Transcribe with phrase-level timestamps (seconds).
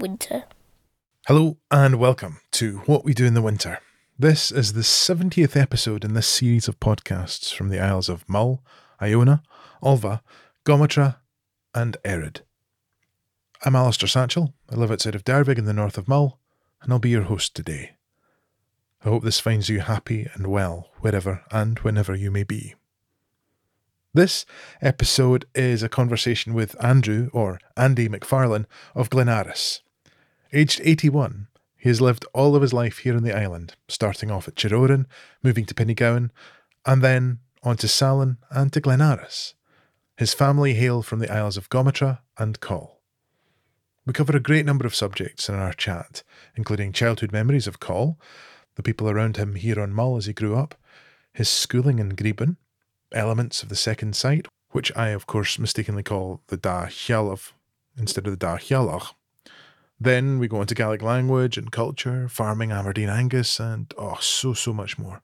[0.00, 0.44] winter.
[1.26, 3.80] Hello and welcome to What We Do in the Winter.
[4.18, 8.64] This is the 70th episode in this series of podcasts from the Isles of Mull,
[9.02, 9.42] Iona,
[9.82, 10.22] Ulva,
[10.64, 11.16] Gometra,
[11.74, 12.40] and Erraid.
[13.62, 14.54] I'm Alistair Satchell.
[14.70, 16.38] I live outside of Dervaig in the north of Mull,
[16.80, 17.96] and I'll be your host today.
[19.04, 22.74] I hope this finds you happy and well wherever and whenever you may be.
[24.14, 24.46] This
[24.80, 29.82] episode is a conversation with Andrew, or Andy Macfarlane, of Glen Aros.
[30.52, 31.46] Aged 81,
[31.76, 35.06] he has lived all of his life here on the island, starting off at Tiroran,
[35.44, 36.30] moving to Pennygown,
[36.84, 39.54] and then on to Salen and to Glen Aros.
[40.16, 43.00] His family hail from the Isles of Gometra and Coll.
[44.04, 46.24] We cover a great number of subjects in our chat,
[46.56, 48.18] including childhood memories of Coll,
[48.74, 50.74] the people around him here on Mull as he grew up,
[51.32, 52.56] his schooling in Gribun,
[53.12, 57.52] elements of the second sight, which I, of course, mistakenly call the Da Hjalov
[57.96, 59.14] instead of the Da Hjalach,
[60.00, 64.72] then we go into Gaelic language and culture, farming Aberdeen Angus, and oh, so, so
[64.72, 65.22] much more.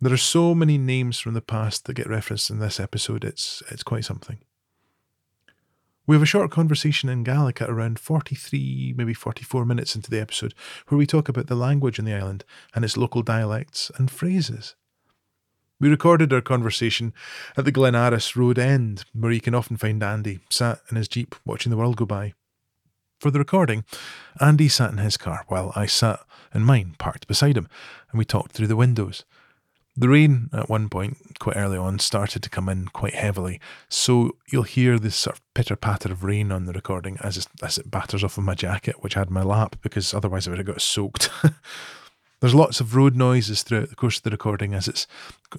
[0.00, 3.62] There are so many names from the past that get referenced in this episode, it's,
[3.70, 4.38] it's quite something.
[6.06, 10.20] We have a short conversation in Gaelic at around 43, maybe 44 minutes into the
[10.20, 10.54] episode,
[10.88, 14.74] where we talk about the language in the island and its local dialects and phrases.
[15.80, 17.12] We recorded our conversation
[17.56, 21.08] at the Glen Aros Road end, where you can often find Andy, sat in his
[21.08, 22.34] Jeep watching the world go by.
[23.24, 23.86] For the recording,
[24.38, 26.20] Andy sat in his car while I sat
[26.54, 27.70] in mine, parked beside him,
[28.10, 29.24] and we talked through the windows.
[29.96, 34.32] The rain, at one point, quite early on, started to come in quite heavily, so
[34.52, 37.78] you'll hear this sort of pitter patter of rain on the recording as it, as
[37.78, 40.58] it batters off of my jacket, which I had my lap, because otherwise I would
[40.58, 41.30] have got soaked.
[42.40, 45.06] There's lots of road noises throughout the course of the recording as it's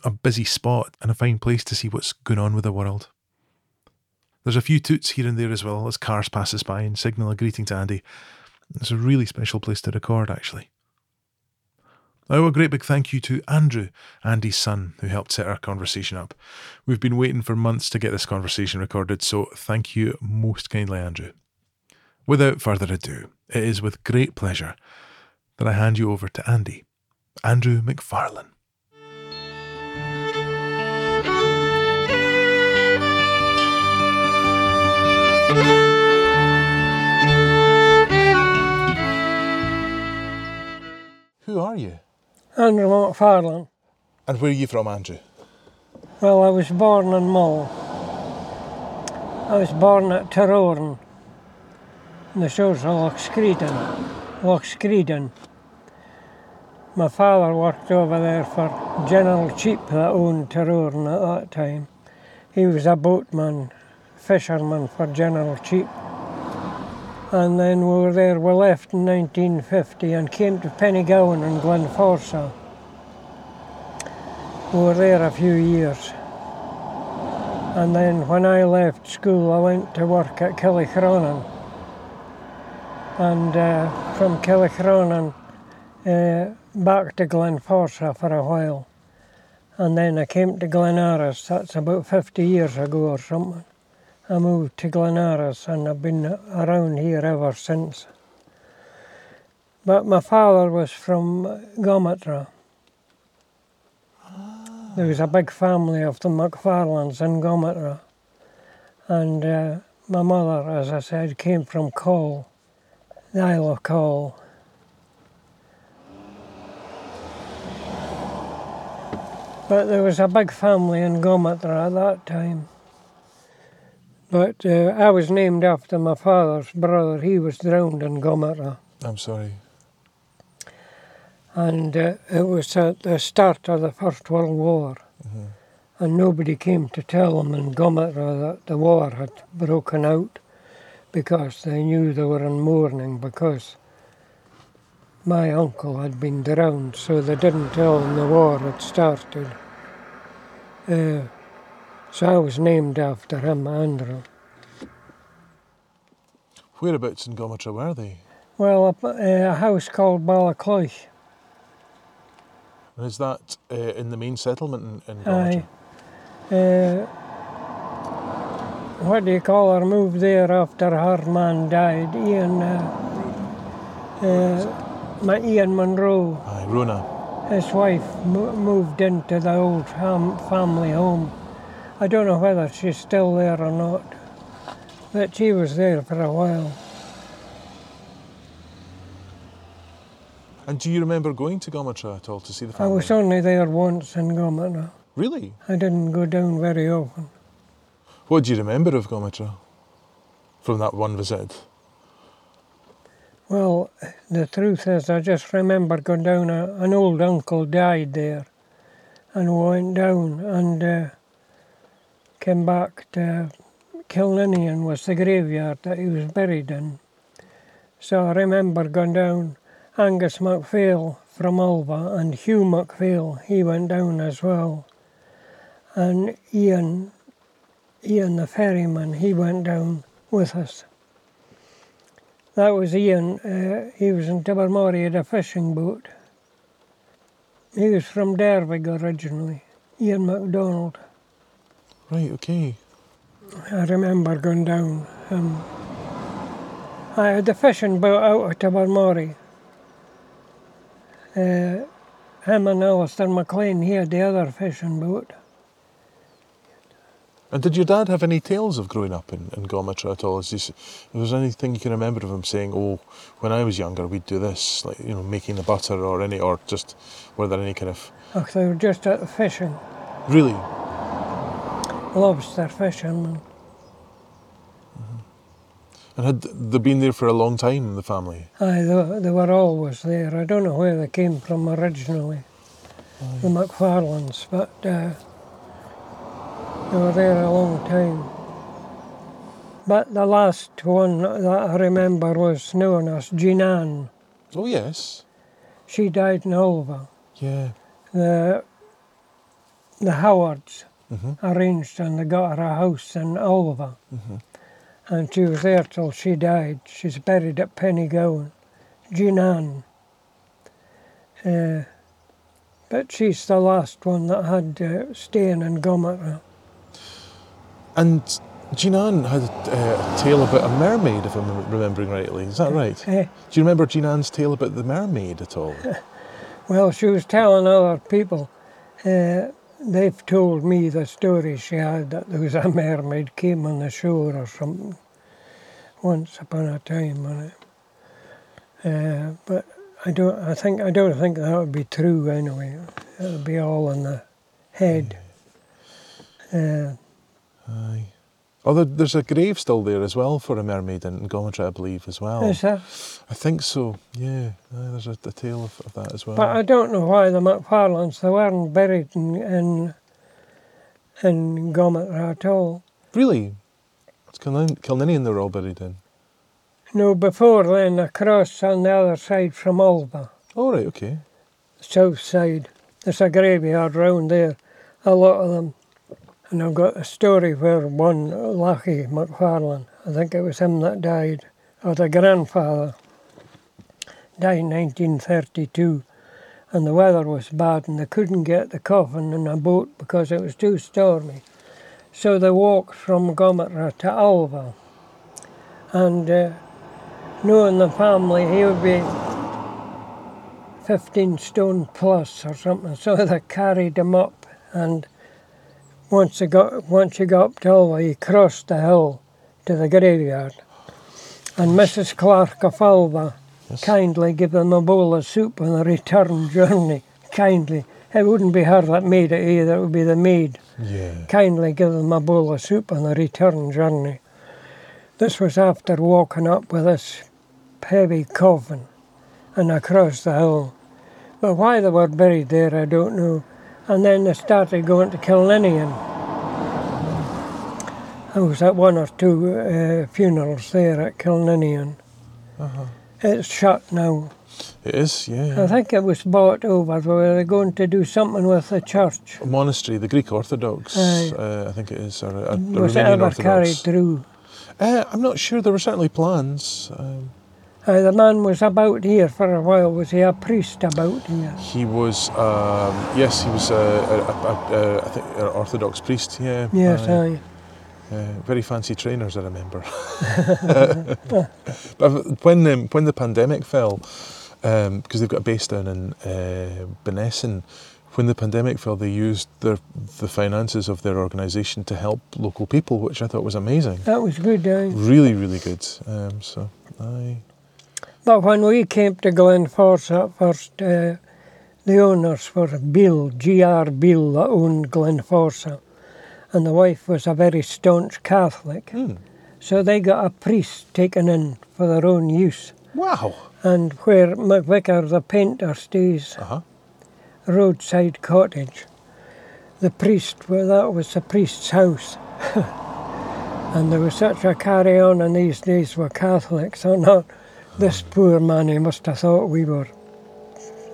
[0.03, 3.09] a busy spot and a fine place to see what's going on with the world.
[4.45, 6.97] There's a few toots here and there as well as cars pass us by and
[6.97, 8.03] signal a greeting to Andy.
[8.75, 10.69] It's a really special place to record, actually.
[12.29, 13.89] Oh, a great big thank you to Andrew,
[14.23, 16.35] Andy's son, who helped set our conversation up.
[16.85, 21.00] We've been waiting for months to get this conversation recorded, so thank you most kindly,
[21.00, 21.31] Andrew.
[22.28, 24.75] Without further ado, it is with great pleasure
[25.57, 26.85] that I hand you over to Andy,
[27.44, 28.54] Andrew Macfarlane.
[41.45, 41.99] Who are you?
[42.57, 43.67] Andrew Macfarlane.
[44.27, 45.19] And where are you from, Andrew?
[46.19, 47.69] Well, I was born in Mull.
[49.47, 50.97] I was born at Tiroran,
[52.33, 54.43] in the shores of Loch Scridain.
[54.43, 55.31] Loch Scridain.
[56.95, 58.69] My father worked over there for
[59.07, 61.87] General Cheape that owned Tiroran at that time.
[62.53, 63.72] He was a boatman,
[64.25, 65.88] fisherman for General Cheape.
[67.31, 72.52] And then we were there, we left in 1950 and came to Pennygown and Glenforsa.
[74.74, 76.12] We were there a few years.
[77.75, 81.44] And then when I left school, I went to work at Killichronan.
[83.19, 85.35] And uh, from Killichronan
[86.06, 88.88] uh, back to Glenforsa for a while.
[89.78, 93.66] And then I came to Glen Aros, that's about 50 years ago or something.
[94.28, 98.08] I moved to Glen Aros and I've been around here ever since.
[99.86, 101.44] But my father was from
[101.78, 102.47] Gometra.
[104.96, 108.00] There was a big family of the Macfarlanes in Gometra.
[109.08, 112.47] And uh, my mother, as I said, came from Coll,
[113.31, 114.35] the Isle of Coll.
[119.69, 122.69] But there was a big family in Gometra at that time.
[124.35, 127.22] But uh, I was named after my father's brother.
[127.22, 128.75] He was drowned in Gometra.
[129.01, 129.53] I'm sorry.
[131.53, 134.97] And uh, it was at the start of the First World War.
[135.26, 135.46] Mhm.
[135.99, 140.40] And nobody came to tell them in Gometra that the war had broken out
[141.14, 143.78] because they knew they were in mourning because
[145.23, 149.49] my uncle had been drowned, so they didn't tell them the war had started.
[150.90, 151.22] Uh,
[152.16, 154.22] so I was named after him, Andrew.
[156.76, 158.20] Whereabouts in Gometra were they?
[158.58, 159.08] Well, a,
[159.50, 161.08] a house called Balacloich.
[162.96, 165.66] And is that uh, in the main settlement in, in Aye.
[166.50, 167.06] Uh,
[169.03, 169.85] what do you call her?
[169.85, 172.16] Moved there after her man died.
[172.16, 176.41] Ian, uh, uh, my Ian Monroe.
[176.46, 177.47] Aye, Rona.
[177.50, 181.29] His wife mo- moved into the old fam- family home.
[181.97, 184.03] I don't know whether she's still there or not,
[185.14, 186.74] but she was there for a while.
[190.68, 192.92] And do you remember going to Gometra at all to see the family?
[192.92, 194.92] I was only there once in Gometra.
[195.16, 195.53] Really?
[195.70, 197.30] I didn't go down very often.
[198.28, 199.56] What do you remember of Gometra
[200.62, 201.64] from that one visit?
[203.47, 203.92] Well,
[204.30, 206.50] the truth is, I just remember going down.
[206.50, 208.47] A, an old uncle died there,
[209.34, 211.09] and we went down and uh,
[212.46, 213.50] came back to
[214.08, 217.00] Kilninian was the graveyard that he was buried in.
[218.00, 219.58] So I remember going down.
[219.97, 224.86] Angus MacPhail from Ulva and Hugh MacPhail, he went down as well.
[225.96, 227.12] And Ian,
[228.03, 230.84] Ian the ferryman, he went down with us.
[232.53, 233.40] That was Ian.
[233.40, 236.09] Uh, he was in Tobermory, had a fishing boat.
[237.74, 239.64] He was from Dervaig originally,
[240.00, 241.00] Ian MacDonald.
[242.09, 242.75] Right, okay.
[243.72, 245.07] I remember going down.
[245.31, 245.63] Um,
[247.17, 249.35] I had the fishing boat out of Tobermory.
[251.35, 251.85] Uh,
[252.46, 255.34] him and Alistair McLean, he had the other fishing boat.
[257.51, 260.39] And did your dad have any tales of growing up in, in Gometra at all?
[260.39, 260.72] Is this,
[261.13, 263.00] was there anything you can remember of him saying, "Oh,
[263.39, 266.39] when I was younger, we'd do this," like you know, making the butter or any,
[266.39, 266.98] or just
[267.38, 269.74] were there any kind of Oh, they were just at the fishing,
[270.27, 270.55] really?
[272.15, 273.41] Lobster fishing.
[276.17, 278.48] And had they been there for a long time, the family?
[278.62, 280.34] Aye, they, they were always there.
[280.34, 282.39] I don't know where they came from originally,
[283.41, 285.10] the Macfarlanes, but uh,
[286.89, 288.24] they were there a long time.
[289.86, 294.10] But the last one that I remember was known as Jinan.
[294.56, 295.25] Oh yes,
[295.86, 297.10] She died in Ulva.
[297.36, 297.72] yeah.
[298.13, 298.63] The,
[300.00, 303.96] the Howards hmm arranged and they got her a house in Ulva.
[304.10, 304.36] hmm
[305.08, 306.79] And she was there till she died.
[306.86, 308.51] She's buried at Pennygown.
[309.12, 309.84] Jinan.
[311.46, 311.84] Uh,
[312.89, 316.41] but she's the last one that had uh, staying in Gometra.
[317.96, 318.22] And
[318.74, 322.46] Jinan had uh, a tale about a mermaid, if I'm remembering rightly.
[322.46, 323.08] Is that right?
[323.08, 325.75] Eh, Do you remember Jinan's tale about the mermaid at all?
[326.70, 328.50] well, she was telling other people.
[329.06, 329.50] Uh,
[329.88, 333.89] they've told me the story she had that there was a mermaid came on the
[333.89, 334.98] shore or something
[336.01, 337.65] once upon a time on it.
[338.84, 339.65] Uh, but
[340.05, 340.38] I don't.
[340.38, 342.77] I think I don't think that would be true anyway.
[343.20, 344.24] It would be all in the
[344.72, 345.17] head.
[346.53, 346.93] Uh,
[347.67, 348.05] Aye.
[348.67, 351.70] Oh, there, there's a grave still there as well for a mermaid in Gometra, I
[351.70, 352.44] believe, as well.
[352.50, 352.79] is that?
[353.29, 353.98] I think so.
[354.17, 356.36] Yeah, uh, there's a, a tale of, of that as well.
[356.36, 359.94] But I don't know why the McFarlands they weren't buried in in,
[361.24, 362.84] in Gometra at all.
[363.13, 363.56] really,
[364.29, 365.98] it's Kilnin- Kilninian they were all buried in.
[366.94, 371.20] No, before then, across on the other side from Ulva, Oh right, okay.
[371.82, 372.70] south side,
[373.03, 374.56] there's a graveyard round there,
[375.06, 375.74] a lot of them.
[376.51, 381.01] And I've got a story where one, Lucky Macfarlane, I think it was him that
[381.01, 381.48] died,
[381.84, 382.94] or the grandfather,
[384.39, 386.03] died in 1932.
[386.72, 390.32] And the weather was bad, and they couldn't get the coffin in a boat because
[390.32, 391.42] it was too stormy.
[392.14, 394.74] So they walked from Gometra to Ulva.
[395.94, 396.54] And uh,
[397.44, 399.02] knowing the family, he would be
[400.86, 402.96] 15 stone plus or something.
[402.96, 405.08] So they carried him up, and
[406.10, 409.22] once he got once he got up to Ulva, he crossed the hill
[409.66, 410.54] to the graveyard.
[411.58, 412.16] And Mrs.
[412.16, 413.34] Clark of Ulva
[413.70, 413.84] Yes.
[413.84, 417.02] kindly gave him a bowl of soup on the return journey.
[417.32, 417.86] Kindly.
[418.14, 420.60] It wouldn't be her that made it either, it would be the maid.
[420.80, 421.26] Yeah.
[421.28, 424.20] Kindly give them a bowl of soup on the return journey.
[425.18, 427.24] This was after walking up with this
[427.84, 428.82] heavy coffin
[429.56, 430.74] and across the hill.
[431.42, 433.44] But why they were buried there, I don't know.
[433.88, 435.92] And then they started going to Kilninian.
[438.36, 441.96] I was at one or two uh, funerals there at Kilninian.
[442.60, 442.86] Uh-huh.
[443.22, 444.32] It's shut now.
[444.84, 445.27] It is.
[445.27, 445.63] Yeah.
[445.63, 447.00] I think it was bought over.
[447.00, 449.39] They Were they going to do something with the church?
[449.42, 450.98] A monastery, the Greek Orthodox.
[450.98, 454.25] Uh, I think it is, or a Was it ever carried through?
[454.80, 455.62] Uh, I'm not sure.
[455.62, 456.92] There were certainly plans.
[456.98, 457.30] Um,
[457.88, 459.92] Uh, the man was about here for a while.
[459.92, 461.51] Was he a priest about here?
[461.60, 462.30] he was.
[462.30, 463.70] Um, yes, he was.
[463.70, 464.18] A, a,
[464.74, 466.39] a, I think an Orthodox priest.
[466.42, 466.68] Yeah.
[466.74, 467.39] Yes, aye.
[468.12, 469.80] Uh, very fancy trainers, I remember.
[471.98, 474.00] but when um, when the pandemic fell,
[474.62, 477.63] because they've got a base down in uh, Bunessan,
[478.13, 479.77] when the pandemic fell, they used their
[480.20, 483.98] the finances of their organisation to help local people, which I thought was amazing.
[484.06, 484.68] That was good.
[484.68, 484.92] Aye.
[484.94, 485.86] Really, really good.
[486.08, 487.38] Um, so, aye.
[488.25, 491.17] But when we came to Glenforsa at first, uh,
[491.86, 493.91] the owners were Bill, G.R.
[493.91, 495.79] Bill, that owned Glenforsa.
[496.51, 498.89] And the wife was a very staunch Catholic.
[498.89, 499.13] Hmm.
[499.60, 502.74] So they got a priest taken in for their own use.
[502.96, 503.36] Wow.
[503.62, 506.62] And where McVicker the painter stays, Uh huh.
[507.46, 508.86] roadside cottage,
[509.82, 512.17] the priest, well, that was the priest's house.
[513.75, 517.25] and there was such a carry on in these days with Catholics or not.
[517.77, 519.88] This poor man, he must have thought we were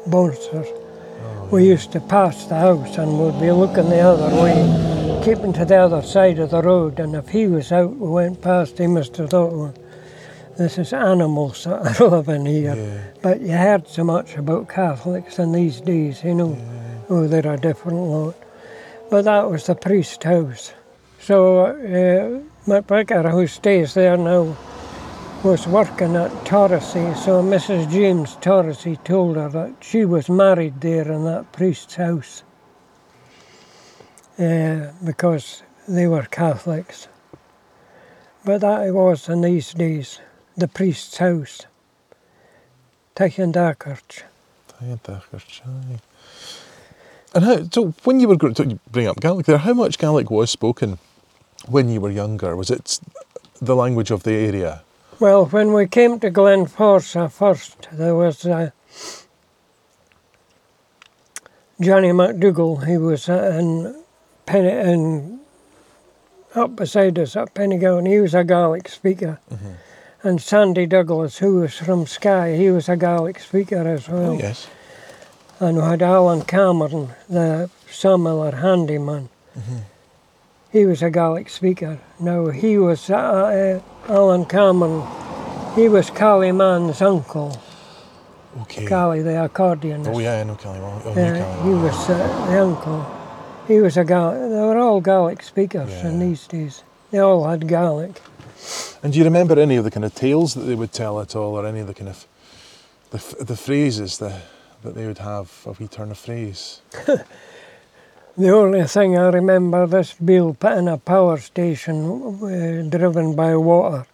[0.07, 0.67] monsters.
[1.51, 5.65] we used to pass the house and we'd be looking the other way, keeping to
[5.65, 6.99] the other side of the road.
[6.99, 9.75] And if he was out, we went past, he must have thought, well,
[10.57, 12.75] this is animals that are living here.
[12.75, 13.03] Yeah.
[13.21, 16.57] But you heard so much about Catholics in these days, you know.
[17.09, 18.35] Oh, they're a different lot.
[19.11, 20.73] But that was the priest's house.
[21.19, 24.57] So uh, McVicker, who stays there now,
[25.43, 27.17] was working at Torosay.
[27.17, 27.91] So Mrs.
[27.91, 32.43] James Torosay told her that she was married there in that priest's house
[34.37, 37.07] uh, because they were Catholics.
[38.45, 40.19] But that was in these days,
[40.55, 41.65] the priest's house.
[43.15, 44.21] Tychendakirch.
[47.33, 50.29] And how, so when you were growing you bring up Gaelic there, how much Gaelic
[50.29, 50.99] was spoken
[51.67, 52.55] when you were younger?
[52.55, 52.99] Was it
[53.59, 54.83] the language of the area?
[55.21, 58.71] Well, when we came to Glen Glenforsa first, there was uh,
[61.79, 62.87] Johnny McDougall.
[62.87, 64.03] He was uh, in,
[64.47, 65.39] Pen- in
[66.55, 68.07] up beside us at Pennygown.
[68.07, 69.39] He was a Gaelic speaker.
[70.23, 74.31] And Sandy Douglas, who was from Skye, he was a Gaelic speaker as well.
[74.31, 74.67] Oh, yes.
[75.59, 79.29] And we had Alan Cameron, the sawmiller handyman.
[80.71, 81.99] He was a Gaelic speaker.
[82.19, 83.15] Now, he was, uh,
[84.09, 85.03] uh, Alan Cameron,
[85.75, 87.61] he was Callie Mann's uncle,
[88.63, 88.85] Okay.
[88.85, 90.13] Callie the accordionist.
[90.13, 91.01] Oh, yeah, I know Callywall.
[91.05, 93.05] Oh, Uh, yeah, he was uh, the uncle.
[93.67, 94.49] He was a Gaelic.
[94.49, 96.83] They were all Gaelic speakers in these days.
[97.11, 98.21] They all had Gaelic.
[99.03, 101.35] And do you remember any of the kind of tales that they would tell at
[101.35, 102.25] all, or any of the kind of
[103.11, 104.41] the, the phrases that,
[104.83, 106.81] that they would have, a wee turn of phrase?
[108.37, 114.05] The only thing I remember this Bill in a power station uh, driven by water.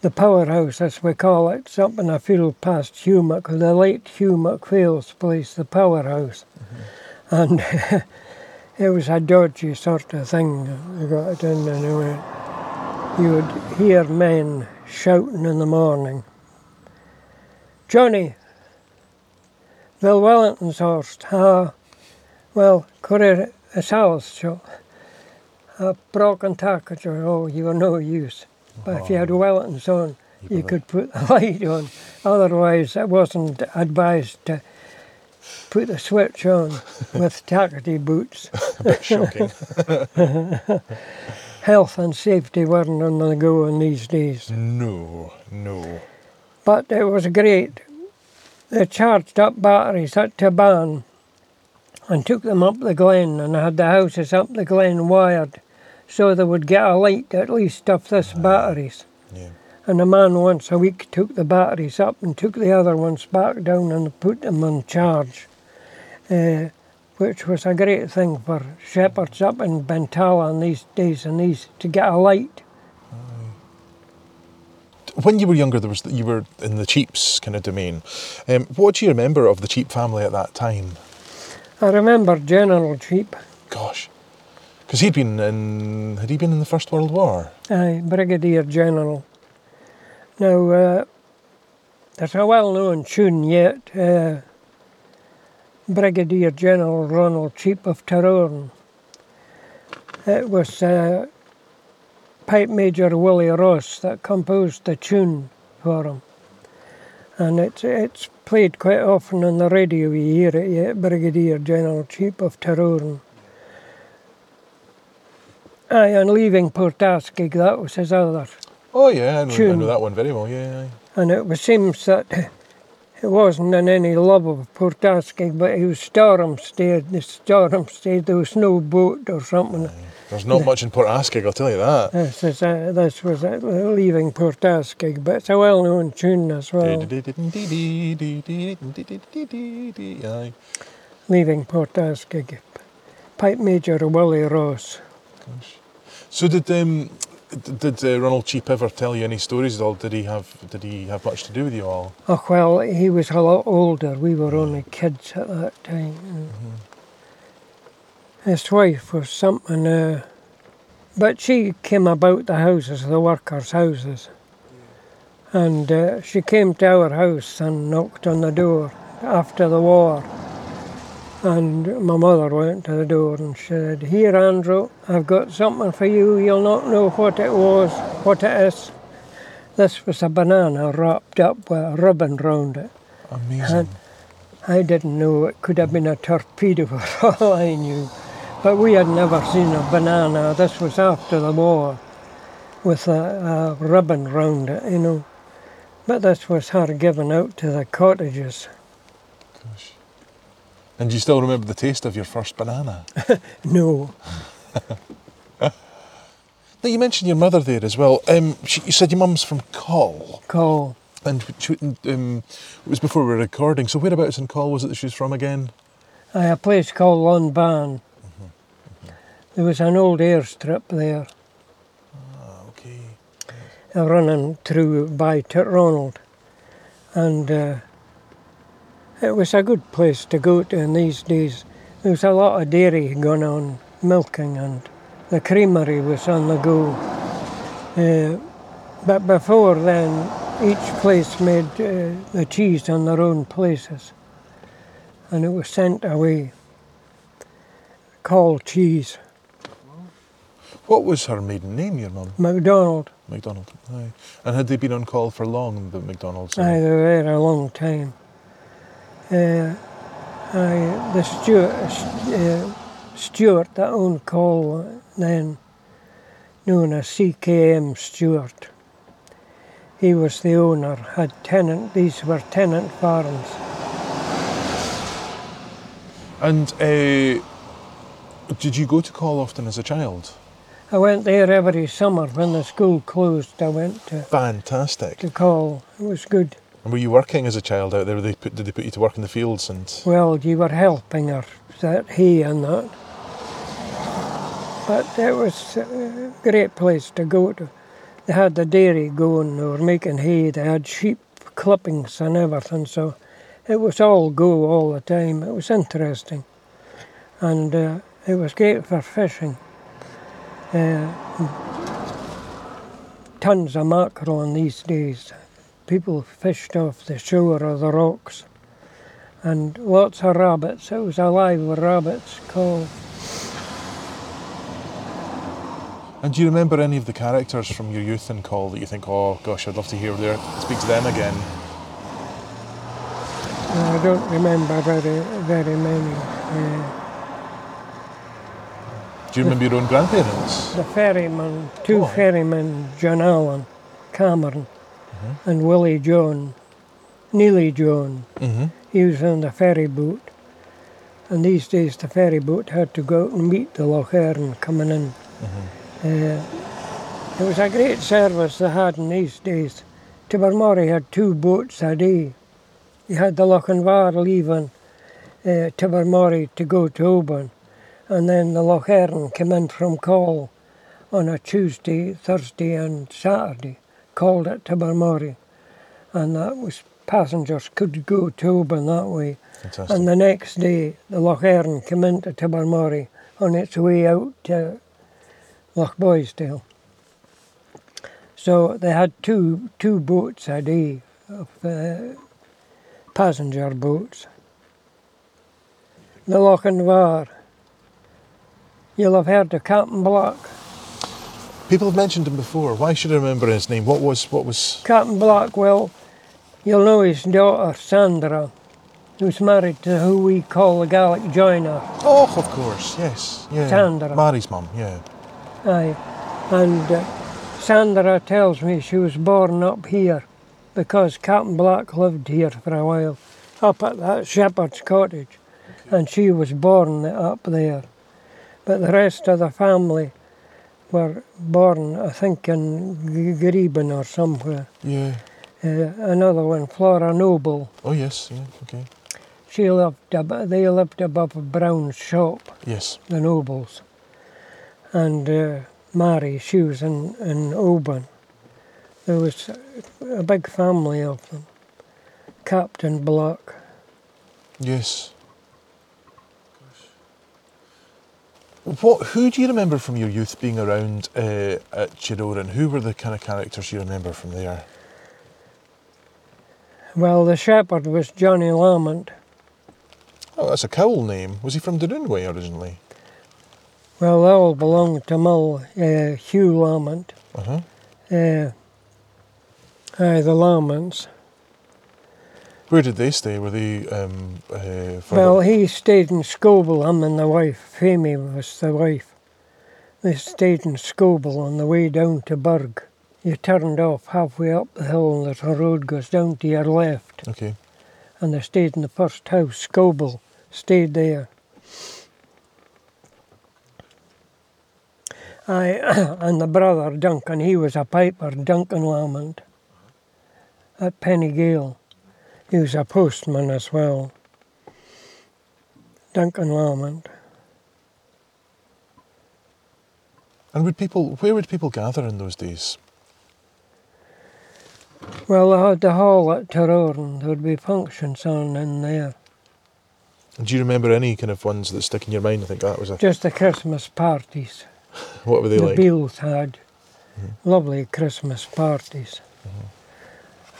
[0.00, 4.08] The powerhouse, as we call it, it's up in a field past Humock, the late
[4.08, 6.46] Hugh McPhail's place, the powerhouse.
[7.30, 7.60] And
[8.78, 10.64] it was a dodgy sort of thing.
[10.98, 12.22] They got it in went,
[13.20, 16.24] you would hear men shouting in the morning,
[17.86, 18.34] Johnny,
[20.00, 21.74] Bill Wellington's horse, ah,
[22.56, 24.70] well, Salscho, a south?
[25.78, 28.46] A broken tackage, oh, you were no use.
[28.84, 31.88] But if you had Wellington's on, you better- could put the light on.
[32.24, 34.62] Otherwise, it wasn't advised to
[35.70, 36.70] put the switch on
[37.14, 38.48] with tackety boots.
[38.80, 39.50] A bit shocking.
[41.62, 44.50] Health and safety weren't on the go in these days.
[44.50, 46.00] no, no.
[46.64, 47.80] But it was great.
[48.70, 51.04] They charged up batteries at Taban
[52.08, 55.60] and took them up the glen and had the houses up the glen wired
[56.08, 59.04] so they would get a light at least off this batteries.
[59.34, 59.50] Yeah.
[59.86, 63.26] And a man once a week took the batteries up and took the other ones
[63.26, 65.46] back down and put them on charge,
[66.30, 66.66] uh,
[67.18, 71.68] which was a great thing for shepherds up in Bentala in these days and these
[71.78, 72.62] to get a light.
[75.22, 78.02] When you were younger, there was you were in the Cheapes kind of domain.
[78.46, 80.90] Um, what do you remember of the Cheape family at that time?
[81.80, 83.36] I remember General Cheape,
[83.68, 84.08] Gosh,
[84.86, 87.50] because he'd been in had he been in the First World War?
[87.70, 89.24] aye, Brigadier General.
[90.38, 91.04] Now, uh,
[92.16, 94.40] there's a well-known tune yet, uh,
[95.88, 98.70] Brigadier General Ronald Cheape of Tiroran.
[100.26, 101.26] It was uh,
[102.46, 105.50] Pipe Major Willie Ross that composed the tune
[105.82, 106.22] for him.
[107.38, 112.04] And it's, it's played quite often on the radio, you hear it yet, Brigadier General
[112.04, 113.20] Cheape of Tiroran.
[115.90, 118.46] Aye, and leaving Port Askaig, that was his other.
[118.94, 120.48] Oh yeah, I know, I know that one very well.
[120.48, 122.26] Yeah, And it was seems that
[123.22, 127.10] it wasn't in any love of Port Askaig, but he was Stormstead.
[127.10, 129.90] The Stormstead, there was no boat or something.
[130.30, 132.10] There's not much in Port Askaig, I'll tell you that.
[132.12, 136.72] This, is, uh, this was uh, leaving Port Askaig, but it's a well-known tune as
[136.72, 136.98] well.
[141.28, 142.58] Leaving Port Askaig.
[143.38, 145.00] Pipe Major Willie Ross.
[146.30, 147.10] So did um,
[147.78, 149.94] Did uh, Ronald Cheape ever tell you any stories at all?
[149.94, 152.14] Did he have Did he have much to do with you all?
[152.28, 154.14] Oh, well, he was a lot older.
[154.18, 156.16] We were only kids at that time.
[156.28, 156.50] and
[158.46, 160.22] His wife was something, uh,
[161.18, 164.28] but she came about the houses, the workers' houses.
[165.52, 170.22] And uh, she came to our house and knocked on the door after the war.
[171.42, 176.06] And my mother went to the door and said, Here, Andrew, I've got something for
[176.06, 176.38] you.
[176.38, 177.90] You'll not know what it was,
[178.24, 178.92] what it is.
[179.74, 182.90] This was a banana wrapped up with a ribbon round it.
[183.28, 183.88] Amazing.
[184.68, 188.08] I didn't know it could have been a torpedo for all I knew.
[188.62, 190.54] But we had never seen a banana.
[190.54, 191.98] This was after the war
[192.82, 195.24] with a, a ribbon round it, you know.
[196.06, 198.68] But this was her given out to the cottages.
[199.62, 199.92] Gosh.
[200.98, 203.04] And do you still remember the taste of your first banana?
[203.64, 204.14] No,
[205.60, 208.20] Now you mentioned your mother there as well.
[208.28, 210.94] Um, she, you said your mum's from Coll, Coll.
[211.24, 213.88] and she, um, it was before we were recording.
[213.88, 215.70] So whereabouts in Coll was it that she was from again?
[216.34, 218.00] I a place called Lunban.
[219.56, 221.26] There was an old airstrip there
[222.14, 223.00] Ah, okay.
[223.96, 226.18] uh, running through by Ronald.
[227.14, 227.76] And uh,
[229.22, 231.64] it was a good place to go to in these days.
[232.02, 234.82] There was a lot of dairy going on, milking, and
[235.30, 236.90] the creamery was on the go.
[237.96, 238.38] Uh,
[239.06, 240.12] but before then,
[240.62, 244.12] each place made uh, the cheese on their own places.
[245.30, 246.52] And it was sent away.
[248.22, 249.16] Called cheese.
[250.86, 252.32] What was her maiden name, your mum?
[252.38, 253.10] MacDonald.
[253.28, 253.72] McDonald.
[253.92, 254.12] Aye.
[254.44, 256.56] And had they been on Coll for long, the McDonald's?
[256.56, 258.12] Aye, they were there a long time.
[259.28, 259.74] Uh,
[260.52, 262.74] aye, the Stewart, uh,
[263.16, 265.58] Stewart that owned Coll then,
[266.66, 268.68] known as CKM Stewart.
[269.98, 273.48] He was the owner, had tenant, these were tenant farms.
[276.40, 277.42] And uh,
[278.60, 280.32] did you go to Coll often as a child?
[280.92, 283.60] I went there every summer when the school closed.
[283.60, 285.18] I went to, Fantastic.
[285.18, 285.82] to Coll.
[285.98, 286.56] It was good.
[286.84, 288.20] And were you working as a child out there?
[288.20, 289.68] They put, did they put you to work in the fields?
[289.68, 291.44] And Well, you were helping her,
[291.80, 292.88] that hay and that.
[294.86, 297.68] But it was a great place to go to.
[298.26, 301.18] They had the dairy going, they were making hay, they had sheep
[301.56, 303.16] clippings and everything, so
[303.66, 305.42] it was all go all the time.
[305.42, 306.44] It was interesting.
[307.40, 309.56] And uh, it was great for fishing.
[310.76, 311.08] Uh,
[313.40, 315.32] tons of mackerel in these days.
[315.86, 318.44] People fished off the shore or the rocks
[319.42, 320.92] and lots of rabbits.
[320.92, 322.88] It was alive with rabbits called.
[326.22, 328.86] and do you remember any of the characters from your youth in Coll that you
[328.86, 331.34] think, oh gosh, I'd love to hear their speak to them again?
[333.72, 336.14] I don't remember very very many.
[336.14, 337.05] Uh,
[339.36, 340.72] Do you remember your own grandparents?
[340.76, 343.66] the ferryman, two ferrymen, John Allen,
[344.14, 344.66] Cameron,
[345.44, 346.54] and Willie John,
[347.34, 348.24] Neely John.
[348.36, 348.64] Mm-hmm.
[348.90, 350.22] He was on the ferry boat.
[351.28, 354.88] And these days the ferry boat had to go out and meet the Lochearn coming
[354.88, 355.12] in.
[356.02, 356.42] Uh,
[357.38, 359.82] it was a great service they had in these days.
[360.30, 362.32] Tobermory had two boats a day.
[363.06, 364.70] You had the Lochinvar leaving
[365.44, 367.50] uh, Tobermory to go to Oban,
[368.08, 370.50] and then the Lochearn came in from Coll
[371.12, 373.78] on a Tuesday, Thursday, and Saturday,
[374.14, 375.36] called at Tobermory,
[376.12, 379.36] and that was passengers could go to Oban that way.
[379.62, 379.96] Fantastic.
[379.96, 383.08] And the next day, the Lochearn came into Tobermory
[383.40, 384.80] on its way out to
[385.76, 386.62] Lochboisdale.
[388.34, 392.14] So they had two two boats a day of uh,
[393.14, 394.26] passenger boats.
[396.26, 397.28] The Lochinvar.
[398.98, 400.36] You'll have heard of Captain Black.
[401.68, 402.74] People have mentioned him before.
[402.74, 403.84] Why should I remember his name?
[403.84, 404.82] What was what was?
[404.86, 405.90] Captain Black, well,
[406.64, 408.50] you'll know his daughter Sandra,
[409.18, 411.82] who's married to who we call the Gallic joiner.
[412.04, 413.68] Oh, of course, yes, yeah.
[413.68, 414.16] Sandra.
[414.16, 415.00] Mary's mum, yeah.
[415.66, 415.96] Aye,
[416.50, 417.04] and uh,
[417.58, 420.24] Sandra tells me she was born up here
[420.74, 423.18] because Captain Black lived here for a while,
[423.60, 425.38] up at that shepherd's cottage,
[425.90, 427.82] and she was born up there.
[428.66, 430.10] But the rest of the family
[430.92, 434.66] were born, I think, in G- Gribun or somewhere.
[434.82, 435.14] Yeah.
[435.64, 438.44] Uh, another one, Flora Noble, Oh yes, yeah.
[438.64, 438.84] Okay.
[439.48, 442.40] she lived, ab- they lived above Brown's shop.
[442.66, 442.98] Yes.
[443.08, 443.82] the nobles.
[444.92, 445.60] And uh,
[445.94, 448.04] Mary, she was in, in Oban.
[449.06, 449.48] There was
[450.00, 451.46] a big family of them.
[452.44, 453.54] Captain Block.
[454.60, 455.12] Yes.
[458.66, 459.06] What?
[459.08, 462.48] Who do you remember from your youth being around uh, at Tiroran?
[462.48, 464.64] Who were the kind of characters you remember from there?
[466.96, 469.12] Well, the shepherd was Johnny Lamont.
[470.36, 471.36] Oh, that's a cowl name.
[471.44, 472.78] Was he from Doonway originally?
[474.00, 477.12] Well, they all belonged to Mull, uh, Hugh Lamont.
[477.36, 477.60] Uh huh.
[478.10, 478.50] Uh,
[480.02, 481.06] aye, the Lamonts.
[482.68, 483.38] Where did they stay?
[483.38, 483.86] Were they?
[483.88, 487.80] Um, uh, Well, he stayed in Scobel, him and the wife.
[487.80, 489.14] Amy was the wife.
[490.02, 492.82] They stayed in Scobel on the way down to Burg.
[493.22, 497.26] You turned off halfway up the hill and a road goes down to your left.
[497.28, 497.54] Okay.
[498.20, 500.20] And they stayed in the first house, Scobel.
[500.50, 501.28] Stayed there.
[505.48, 505.66] I
[506.20, 509.40] and the brother Duncan, he was a piper, Duncan Lamont,
[510.80, 511.76] at Pennyghael.
[512.50, 514.12] He was a postman as well.
[516.12, 517.06] Duncan Lamont.
[520.54, 521.16] And would people?
[521.16, 522.78] Where would people gather in those days?
[525.28, 527.20] Well, they had the hall at Tiroran.
[527.20, 529.14] There would be functions on in there.
[530.42, 532.42] Do you remember any kind of ones that stick in your mind?
[532.44, 532.96] I think that was a.
[532.96, 534.64] Just the Christmas parties
[535.24, 535.76] What were they the like?
[535.76, 536.58] Beals had.
[537.18, 537.50] Mm-hmm.
[537.50, 539.20] Lovely Christmas parties.
[539.46, 539.66] Mm-hmm.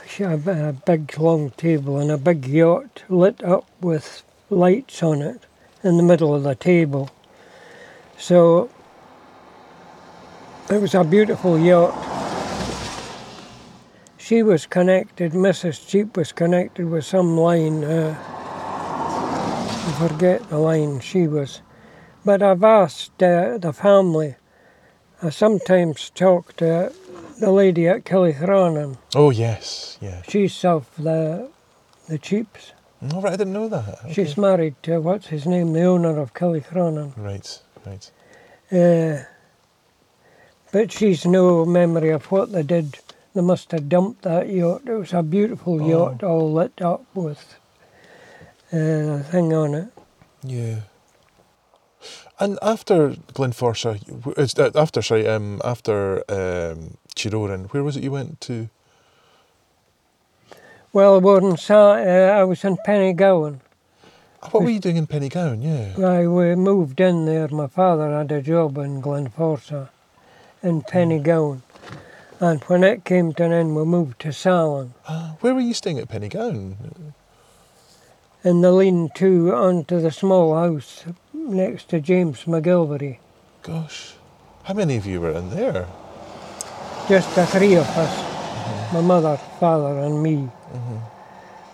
[0.07, 5.45] She a big long table and a big yacht lit up with lights on it
[5.83, 7.09] in the middle of the table.
[8.17, 8.69] So
[10.69, 11.93] it was a beautiful yacht.
[14.17, 15.87] She was connected, Mrs.
[15.87, 17.83] Cheape was connected with some line.
[17.83, 21.61] Uh, I forget the line she was.
[22.25, 24.35] But I've asked uh, the family.
[25.21, 26.93] I sometimes talk to
[27.39, 28.97] the lady at Killichronan.
[29.15, 30.21] Oh yes, yeah.
[30.27, 31.49] She's of the
[32.07, 32.73] the Cheapes.
[33.13, 33.99] All right, I didn't know that.
[34.05, 34.13] Okay.
[34.13, 37.13] She's married to what's his name, the owner of Killichronan.
[37.15, 38.11] Right, right.
[38.71, 39.23] Uh,
[40.71, 42.97] but she's no memory of what they did.
[43.35, 44.81] They must have dumped that yacht.
[44.87, 45.87] It was a beautiful Oh.
[45.87, 47.55] yacht, all lit up with
[48.73, 49.87] uh, a thing on it.
[50.43, 50.79] Yeah.
[52.39, 53.99] And after Glenforsa,
[54.37, 58.69] it's, after sorry, um, after um, Tiroran, where was it you went to?
[60.93, 63.59] Well, saw, uh, I was in Pennygown.
[64.51, 65.61] What were you doing in Pennygown?
[65.61, 66.07] Yeah.
[66.07, 67.47] I we moved in there.
[67.49, 69.89] My father had a job in Glenforsa,
[70.63, 71.63] in Pennygown.
[72.39, 74.93] And when it came to an end, we moved to Salen.
[75.07, 76.75] Ah, where were you staying at Pennygown?
[78.43, 81.03] In the lean-to onto the small house
[81.33, 83.17] next to James McGilvery.
[83.63, 84.13] Gosh,
[84.63, 85.87] how many of you were in there?
[87.09, 88.15] Just the three of us.
[88.17, 88.95] Mm-hmm.
[88.95, 90.49] My mother, father and me.
[90.73, 90.97] Mm-hmm.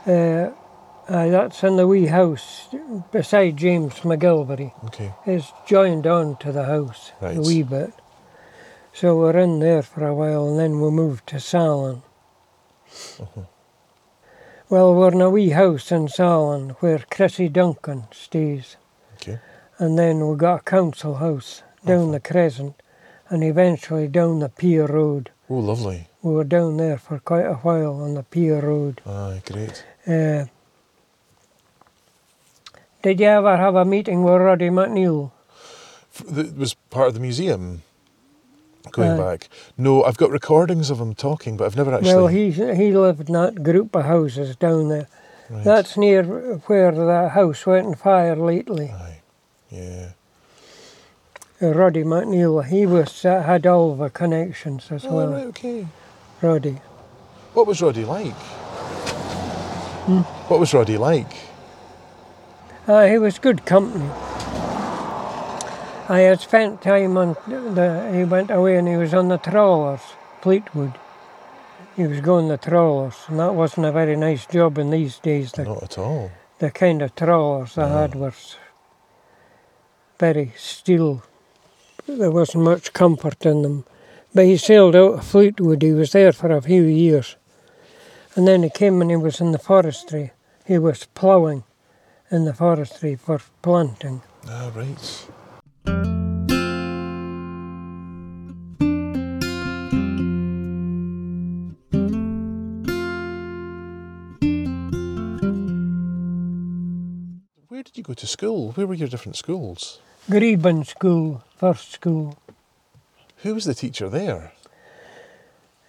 [0.06, 2.67] Uh, aye, that's in the wee house
[3.12, 4.74] beside James McGilvery.
[4.86, 5.12] Okay.
[5.26, 7.38] It's joined on to the house Right.
[7.38, 7.93] a wee bit.
[8.93, 12.04] So we're in there for a while and then we moved to Salen.
[12.91, 13.41] Mm-hmm.
[14.69, 18.76] Well, we're in a wee house in Salen where Chrissy Duncan stays.
[19.15, 19.39] Okay.
[19.80, 22.76] And then we got a council house down the Crescent
[23.34, 25.32] and eventually down the Pier Road.
[25.50, 26.08] Oh, lovely.
[26.22, 29.02] We were down there for quite a while on the Pier Road.
[29.08, 29.84] Aye, great.
[30.08, 30.46] Uh,
[33.02, 35.32] did you ever have a meeting with Roddy McNeil?
[36.30, 37.82] It was part of the museum.
[38.91, 39.17] Going Aye.
[39.17, 42.13] back, no, I've got recordings of him talking, but I've never actually.
[42.13, 45.08] Well, he he lived in that group of houses down there.
[45.50, 45.63] Right.
[45.63, 46.24] That's near
[46.67, 48.89] where the house went on fire lately.
[48.89, 49.22] Aye,
[49.72, 50.10] yeah.
[51.71, 55.28] Roddy McNeil, he was uh, had all the connections as Oh, well.
[55.32, 55.88] right, okay.
[56.41, 56.82] Roddy.
[57.54, 58.34] What was Roddy like?
[60.06, 60.19] Hmm?
[60.49, 61.32] What was Roddy like?
[62.88, 64.10] Uh, he was good company.
[66.10, 68.12] I had spent time on the.
[68.13, 70.02] He went away and he was on the trawlers,
[70.41, 70.93] Fleetwood.
[71.95, 75.54] He was going the trawlers, and that wasn't a very nice job in these days.
[75.54, 76.32] The, Not at all.
[76.60, 78.34] the kind of trawlers they had were
[80.19, 81.23] very steel.
[82.06, 83.86] There wasn't much comfort in them.
[84.34, 85.82] But he sailed out of Fleetwood.
[85.82, 87.38] He was there for a few years.
[88.36, 90.32] And then he came and he was in the forestry.
[90.66, 91.63] He was ploughing
[92.30, 94.22] in the forestry for planting.
[94.48, 95.28] Ah, right.
[107.70, 108.72] Where did you go to school?
[108.72, 110.00] Where were your different schools?
[110.29, 112.38] Gribun School, first school.
[113.38, 114.53] Who was the teacher there?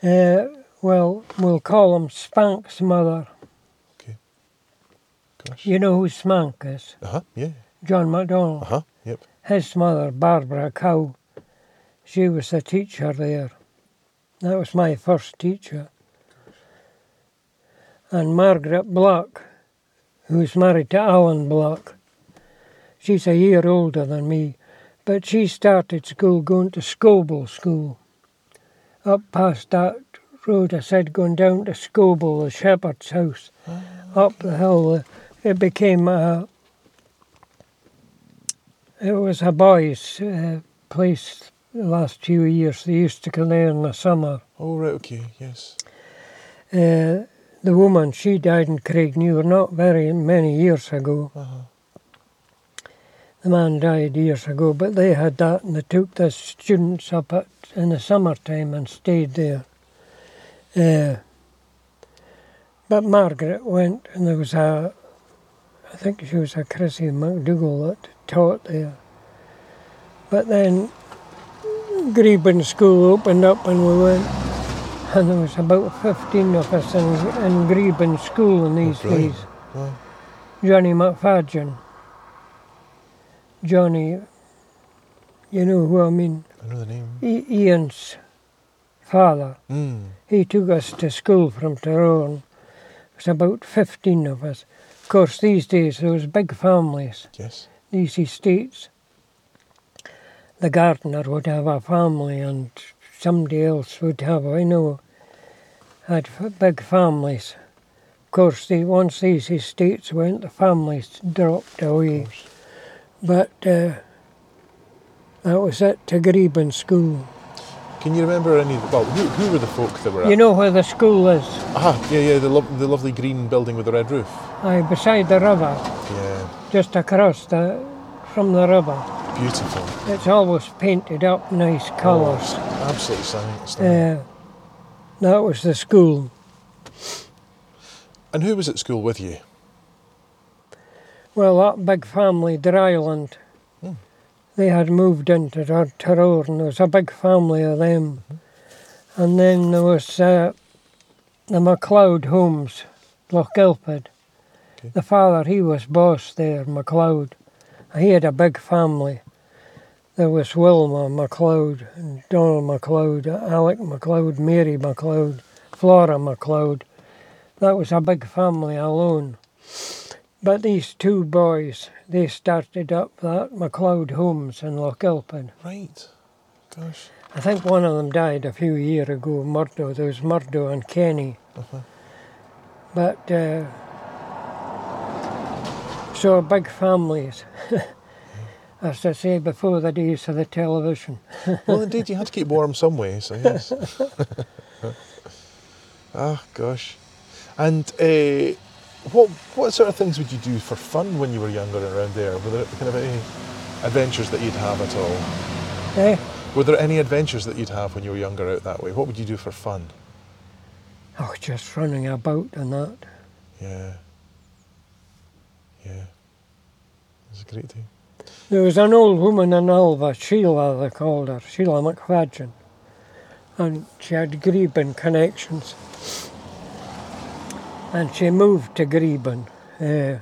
[0.02, 0.46] Uh,
[0.82, 3.28] well, we'll call him Spank's mother.
[3.94, 4.16] Okay.
[5.44, 5.64] Gosh.
[5.64, 6.96] You know who Spank is?
[7.00, 7.20] Uh huh.
[7.36, 7.52] Yeah.
[7.84, 8.62] John MacDonald.
[8.64, 8.80] Uh huh.
[9.04, 9.20] Yep.
[9.44, 11.14] His mother, Barbara Cow,
[12.04, 13.52] she was the teacher there.
[14.40, 15.90] That was my first teacher.
[18.10, 19.42] And Margaret Block,
[20.24, 21.94] who's married to Alan Block,
[23.04, 24.56] she's a year older than me,
[25.04, 27.98] but she started school going to Scobel School.
[29.04, 29.96] Up past that
[30.46, 33.50] road, I said, going down to Scobel, the shepherd's house,
[34.14, 34.94] up the hill.
[34.96, 35.02] uh,
[35.44, 36.48] It became a
[39.00, 42.84] it was a boys' uh, place the last few years.
[42.84, 44.42] They used to come there in the summer.
[44.58, 44.94] Oh right.
[44.94, 45.22] Okay.
[45.40, 45.76] Yes.
[46.72, 47.26] Uh,
[47.62, 51.32] the woman, she died in Craignure not very many years ago.
[51.36, 51.62] Uh huh.
[53.44, 57.30] The man died years ago, but they had that and they took the students up
[57.30, 59.66] at, in the summertime and stayed there.
[60.74, 61.16] Uh,
[62.88, 64.94] but Margaret went and there was a,
[65.92, 68.96] I think she was a Chrissy McDougall that taught there.
[70.30, 70.90] But then
[72.14, 74.26] Gribun School opened up and we went,
[75.14, 77.04] and there was about 15 of us in,
[77.44, 79.34] in Gribun School in these days.
[79.74, 79.94] Wow.
[80.64, 81.76] Johnny McFadgen.
[83.64, 84.20] Johnny,
[85.50, 86.44] you know who I mean?
[86.62, 87.08] I know the name.
[87.22, 88.16] I- Ian's
[89.00, 89.56] father.
[89.70, 90.08] Mm.
[90.26, 92.38] He took us to school from Tiroran.
[92.38, 94.64] It was about 15 of us.
[95.02, 97.68] Of course, these days there was big families, Yes.
[97.90, 98.88] these estates.
[100.60, 102.70] The gardener would have a family and
[103.18, 105.00] somebody else would have, I know,
[106.06, 107.54] had f- big families.
[108.26, 112.26] Of course, they, once these estates went, the families dropped away.
[113.24, 113.94] But uh,
[115.42, 117.26] that was at to School.
[118.00, 118.76] Can you remember any?
[118.92, 120.24] Well, who, who were the folk that were?
[120.26, 120.38] You at?
[120.38, 121.44] know where the school is?
[121.74, 122.20] Ah, Yeah.
[122.20, 122.38] Yeah.
[122.38, 124.28] The lo- the lovely green building with the red roof.
[124.62, 125.74] Aye, beside the river,
[126.12, 126.48] Yeah.
[126.70, 127.80] just across the
[128.34, 128.98] from the river.
[129.40, 130.12] Beautiful.
[130.12, 132.42] It's always painted up nice colours.
[132.56, 133.66] Oh, absolutely stunning.
[133.66, 134.18] stunning.
[134.18, 134.22] Uh,
[135.20, 136.30] that was the school.
[138.34, 139.38] and who was at school with you?
[141.34, 143.32] Well, that big family, Dryland,
[143.80, 143.94] Hmm.
[144.56, 146.48] they had moved into Tiroran.
[146.48, 148.22] and There was a big family of them.
[149.16, 150.52] And then there was uh,
[151.48, 152.84] the MacLeod homes,
[153.30, 154.06] Lochgilphead.
[154.78, 154.90] Okay.
[154.92, 157.34] The father, he was boss there, MacLeod.
[157.98, 159.20] He had a big family.
[160.16, 165.42] There was Wilma MacLeod, and Donald MacLeod, Alec MacLeod, Mary MacLeod,
[165.72, 166.84] Flora MacLeod.
[167.58, 169.36] That was a big family alone.
[170.44, 175.52] But these two boys, they started up that MacLeod Homes in Lochgilphead.
[175.64, 176.06] Right.
[176.76, 177.08] Gosh.
[177.34, 179.94] I think one of them died a few years ago, Murdo.
[179.94, 181.38] There was Murdo and Kenny.
[181.56, 181.80] Uh-huh.
[182.94, 183.64] But, uh,
[186.14, 187.46] so big families.
[188.82, 191.20] As I say, before the days of the television.
[191.66, 193.18] well, indeed, you had to keep warm some way.
[193.20, 193.72] So yes.
[196.14, 196.98] ah, gosh.
[197.56, 198.58] And uh,
[199.12, 202.14] what what sort of things would you do for fun when you were younger around
[202.14, 202.32] there?
[202.32, 203.16] Were there kind of any
[203.84, 206.02] adventures that you'd have at all?
[206.02, 206.16] Eh?
[206.54, 208.92] Were there any adventures that you'd have when you were younger out that way?
[208.92, 209.86] What would you do for fun?
[211.18, 212.96] Oh, just running about and that.
[213.60, 213.94] Yeah.
[215.84, 215.92] Yeah.
[215.92, 217.86] It was a great thing.
[218.50, 222.50] There was an old woman in Ulva, Sheila they called her, Sheila McFadgen.
[223.58, 225.74] And she had Gribun connections.
[227.94, 229.46] And she moved to Gribun.
[229.80, 230.18] Uh,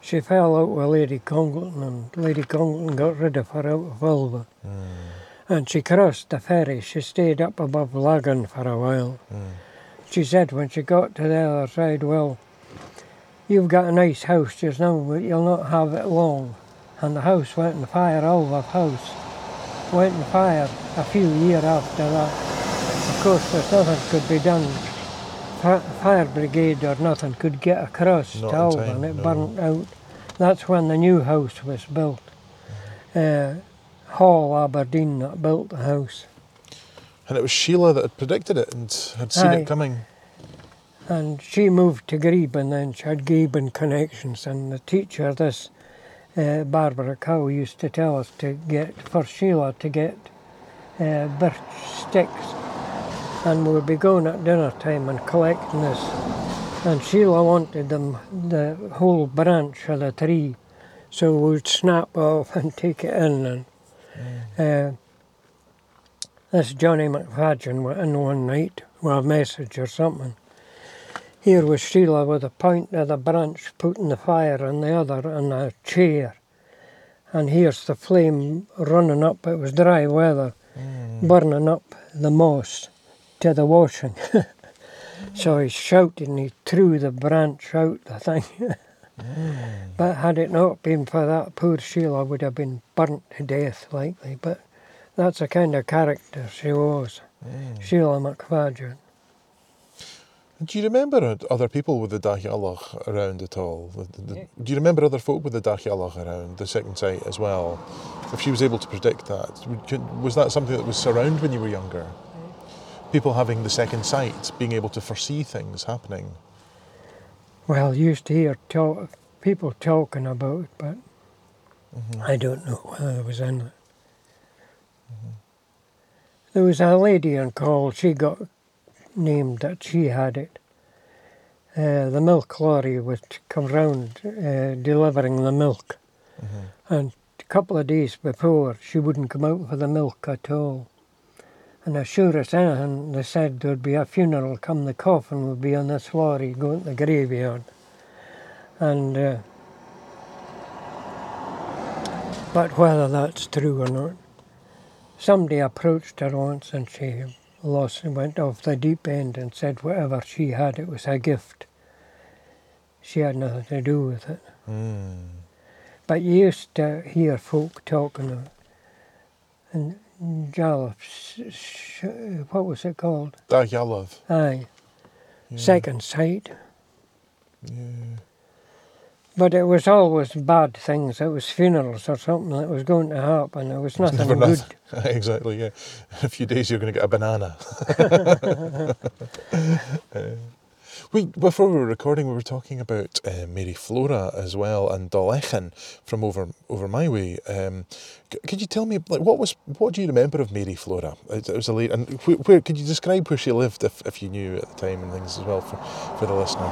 [0.00, 4.00] she fell out with Lady Congleton and Lady Congleton got rid of her out of
[4.00, 4.46] Ulva.
[5.48, 6.80] And she crossed the ferry.
[6.80, 9.18] She stayed up above Lagan for a while.
[10.10, 12.38] She said when she got to the other side, well,
[13.48, 16.54] you've got a nice house just now, but you'll not have it long
[17.00, 22.08] and the house went in fire, Ulva House went in fire a few years after
[22.10, 23.16] that.
[23.16, 24.89] Of course, there's nothing could be done.
[25.62, 29.22] Fi- Fire brigade or nothing could get across Not to time, it no.
[29.22, 29.86] burnt out.
[30.38, 32.20] That's when the new house was built.
[33.14, 33.54] Uh,
[34.08, 36.24] Hall Aberdeen that built the house,
[37.28, 39.56] And it was Sheila that had predicted it and had seen Aye.
[39.60, 39.98] it coming.
[41.08, 42.70] and she moved to Gribun.
[42.70, 45.68] Then she had Gribun connections, and the teacher, this
[46.36, 50.16] uh, Barbara Cow used to tell us to get for Sheila to get
[51.00, 52.54] uh, birch sticks,
[53.44, 55.98] and we'd be going at dinner time and collecting this.
[56.84, 60.56] And Sheila wanted them the whole branch of the tree,
[61.08, 63.64] so we'd snap off and take it in.
[64.58, 64.96] And uh,
[66.50, 70.34] This Johnny McFadgen went in one night with a message or something.
[71.40, 75.26] Here was Sheila with a point of the branch putting the fire on the other
[75.30, 76.36] and a chair.
[77.32, 79.46] And here's the flame running up.
[79.46, 80.52] It was dry weather,
[81.22, 82.89] burning up the moss
[83.40, 84.14] to the washing.
[85.34, 88.44] so he shouted and he threw the branch out the thing.
[89.98, 93.86] But had it not been for that, poor Sheila would have been burnt to death
[93.92, 94.38] likely.
[94.40, 94.62] But
[95.14, 97.82] that's the kind of character she was, mm.
[97.82, 98.96] Sheila McFadgen.
[100.64, 103.90] Do you remember other people with the Dahialach around at all?
[103.94, 104.44] The- the- Yeah.
[104.62, 107.78] Do you remember other folk with the Dahialach around, the second sight as well?
[108.32, 109.50] If she was able to predict that,
[110.22, 112.06] was that something that was around when you were younger?
[113.12, 116.32] People having the second sight, being able to foresee things happening.
[117.66, 120.96] Well, used to hear talk, people talking about it, but
[122.22, 123.72] I don't know whether it was in it.
[126.52, 128.42] There was a lady on Coll, she got
[129.16, 130.58] named that she had it.
[131.76, 135.96] Uh, the milk lorry would come round uh, delivering the milk.
[136.88, 140.88] And a couple of days before, she wouldn't come out for the milk at all.
[141.84, 145.60] And as sure as anything, they said there'd be a funeral come, the coffin would
[145.60, 147.64] be on this lorry going to the graveyard.
[148.78, 149.38] And, uh,
[152.52, 154.12] but whether that's true or not,
[155.18, 157.24] somebody approached her once and she
[157.62, 161.18] lost and went off the deep end and said whatever she had, it was a
[161.18, 161.66] gift.
[163.00, 164.40] She had nothing to do with it.
[164.68, 165.28] Mm.
[166.06, 168.50] But you used to hear folk talking of
[169.72, 169.98] and
[170.98, 172.04] Sh-
[172.50, 173.36] what was it called?
[173.48, 174.18] Dahialav.
[174.28, 174.66] Aye,
[175.50, 175.58] Yeah.
[175.58, 176.50] second sight.
[177.64, 177.74] Yeah.
[179.36, 181.20] But it was always bad things.
[181.20, 183.70] It was funerals or something that was going to happen.
[183.70, 184.38] It was nothing good.
[184.38, 184.76] nothing.
[185.16, 185.70] exactly, yeah.
[186.20, 187.56] In a few days you're going to get a banana.
[190.14, 190.30] Uh,
[191.12, 194.88] Uh, we, before we were recording, we were talking about uh, Mary Flora as well
[194.88, 195.72] and Dolechan
[196.04, 197.38] from over over my way.
[197.48, 197.84] Um,
[198.32, 201.16] c- could you tell me, like, what was what do you remember of Mary Flora?
[201.28, 204.02] It, it was a late, and where, where could you describe where she lived if,
[204.06, 205.76] if you knew at the time and things as well for,
[206.18, 206.70] for the listener?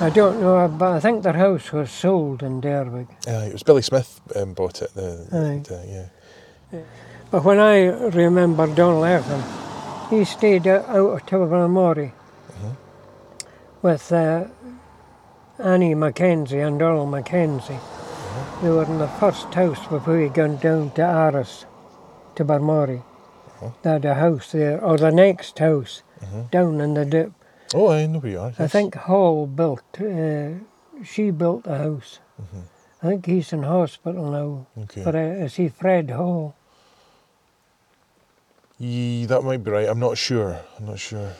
[0.00, 3.08] I don't know, but I think their house was sold in Dervaig.
[3.26, 4.94] Uh, it was Billy Smith um, bought it.
[4.94, 6.10] The, the-
[6.72, 6.80] yeah.
[7.30, 9.42] But when I remember Donald Evan,
[10.10, 12.12] he stayed out of Tobermory.
[13.82, 14.46] With uh,
[15.58, 17.78] Annie Mackenzie and Donald Mackenzie.
[18.62, 21.64] They were in the first house before he gone down to Aros,
[22.36, 23.02] to Barmori.
[23.60, 23.72] Mhm.
[23.82, 26.50] They had a house there, or the next house Mhm.
[26.50, 27.32] down in the dip.
[27.74, 28.52] Oh, I know where you are.
[28.58, 30.58] I think Hall built, uh,
[31.04, 32.18] she built the house.
[32.40, 32.62] Mhm.
[33.02, 34.66] I think he's in hospital now.
[34.84, 35.04] Okay.
[35.04, 36.54] But uh, is he Fred Hall?
[38.78, 39.88] Ye, that might be right.
[39.88, 40.60] I'm not sure.
[40.78, 41.32] I'm not sure.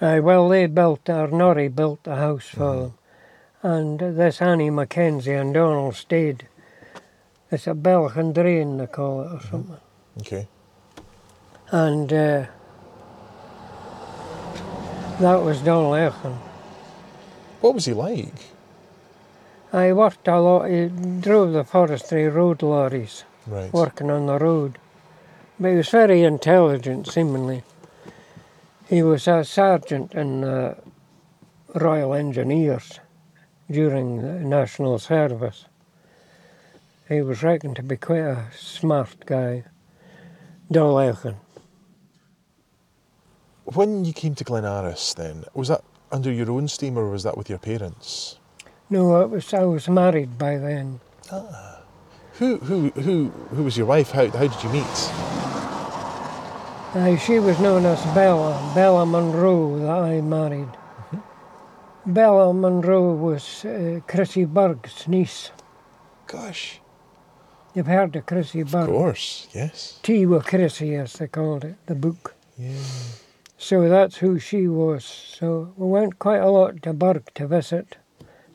[0.00, 2.82] Aye, well, they built, or Norrie built the house for Mhm.
[2.82, 2.94] them.
[3.62, 6.46] And this Annie Mackenzie and Donald stayed.
[7.50, 9.76] It's a Belgian drain, they call it, or something.
[10.20, 10.46] Okay.
[11.70, 12.44] And uh,
[15.20, 16.36] that was Donald Echen.
[17.60, 18.32] What was he like?
[19.72, 20.86] I worked a lot, he
[21.20, 23.72] drove the forestry road lorries, Right.
[23.72, 24.78] working on the road.
[25.60, 27.62] But he was very intelligent, seemingly.
[28.90, 30.76] He was a sergeant in the
[31.76, 32.98] Royal Engineers
[33.70, 35.66] during the National Service.
[37.08, 39.62] He was reckoned to be quite a smart guy.
[40.72, 41.36] Dolechan.
[43.62, 47.22] When you came to Glen Aros, then was that under your own steam or was
[47.22, 48.40] that with your parents?
[48.90, 50.98] No, it was, I was married by then.
[51.30, 51.82] Ah.
[52.40, 54.10] Who who who who was your wife?
[54.10, 55.49] How how did you meet?
[56.94, 60.68] Aye, she was known as Bella, Bella Monroe that I married.
[62.04, 65.50] Bella Monroe was uh, Chrissy Burg's niece.
[66.26, 66.80] Gosh.
[67.74, 68.88] You've heard of Chrissy Burg?
[68.88, 69.46] Of course.
[69.52, 70.00] Yes.
[70.02, 72.34] Tea with Chrissy, as they called it, the book.
[72.58, 72.74] Yeah.
[73.56, 75.04] So that's who she was.
[75.04, 77.98] So we went quite a lot to Burg to visit.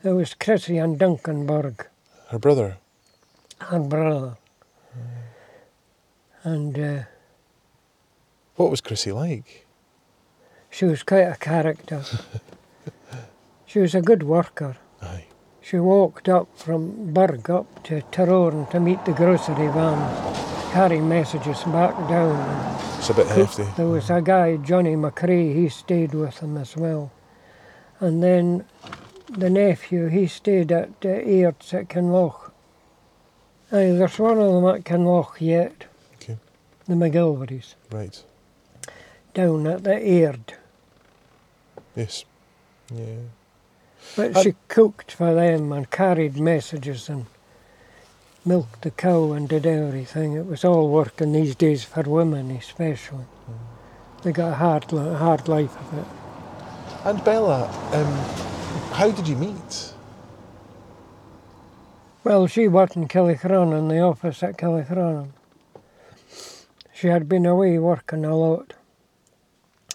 [0.04, 1.88] There was Chrissy and Duncan Burg,
[2.30, 2.78] Her brother.
[3.60, 4.36] her brother.
[6.44, 7.04] And uh,
[8.56, 9.62] What was Chrissy like?
[10.70, 12.04] she was quite a character.
[13.66, 14.76] she was a good worker.
[15.02, 15.26] Aye.
[15.62, 19.98] She walked up from Burg up to Tiroran to meet the grocery van,
[20.74, 22.78] carry messages back down.
[22.98, 23.64] It's a bit hefty.
[23.78, 27.12] There was a guy, Johnny McCrae, he stayed with them as well.
[28.02, 28.66] And then
[29.30, 32.52] the nephew, he stayed at uh, Airts at Kinloch.
[33.72, 35.86] Aye, there's one of them at Kinloch yet,
[36.16, 36.38] Okay.
[36.86, 37.76] the McGilverys.
[37.92, 38.22] Right.
[39.36, 40.54] Down at the Aird.
[41.94, 42.24] Yes.
[42.90, 43.28] Yeah.
[44.16, 47.26] But And- she cooked for them and carried messages and
[48.46, 50.34] milked the cow and did everything.
[50.34, 53.26] It was all work in these days for women especially.
[54.24, 56.06] They got a hard, hard life of it.
[57.04, 59.94] And Bella, um, how did you meet?
[62.24, 65.34] Well, she worked in Killichronan, in the office at Killichronan.
[66.94, 68.74] She had been away working a lot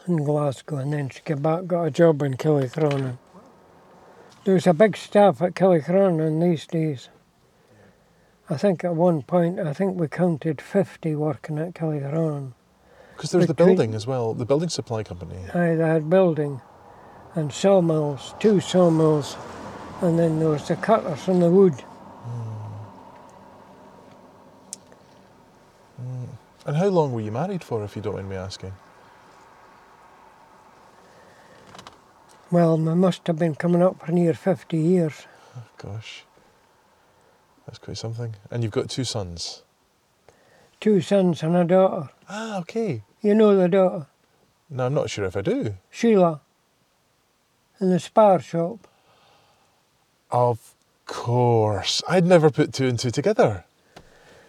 [0.06, 3.18] in Glasgow and then she came back, got a job in Killichronan.
[4.44, 7.08] There was a big staff at Killichronan these days.
[8.48, 12.54] I think at one point, I think we counted 50 working at Killichronan.
[13.14, 15.36] Because there was the building as well, the building supply company.
[15.54, 16.60] Aye, they had building
[17.34, 19.36] and sawmills, two sawmills,
[20.00, 21.74] and then there was the cutters and the wood.
[21.74, 22.40] Hmm.
[26.02, 26.24] Hmm.
[26.66, 28.72] And how long were you married for, if you don't mind me asking?
[32.50, 35.26] Well, we must have been coming up for near 50 years.
[35.56, 36.24] Oh, gosh.
[37.66, 38.34] That's quite something.
[38.50, 39.62] And you've got two sons.
[40.80, 42.10] Two sons and a daughter.
[42.28, 43.02] Ah, okay.
[43.20, 44.06] You know the daughter,
[44.68, 45.74] No, I'm not sure if I do.
[45.90, 46.40] Sheila,
[47.80, 48.88] in the spar shop.
[50.32, 50.74] Of
[51.06, 52.02] course.
[52.08, 53.64] I'd never put two and two together.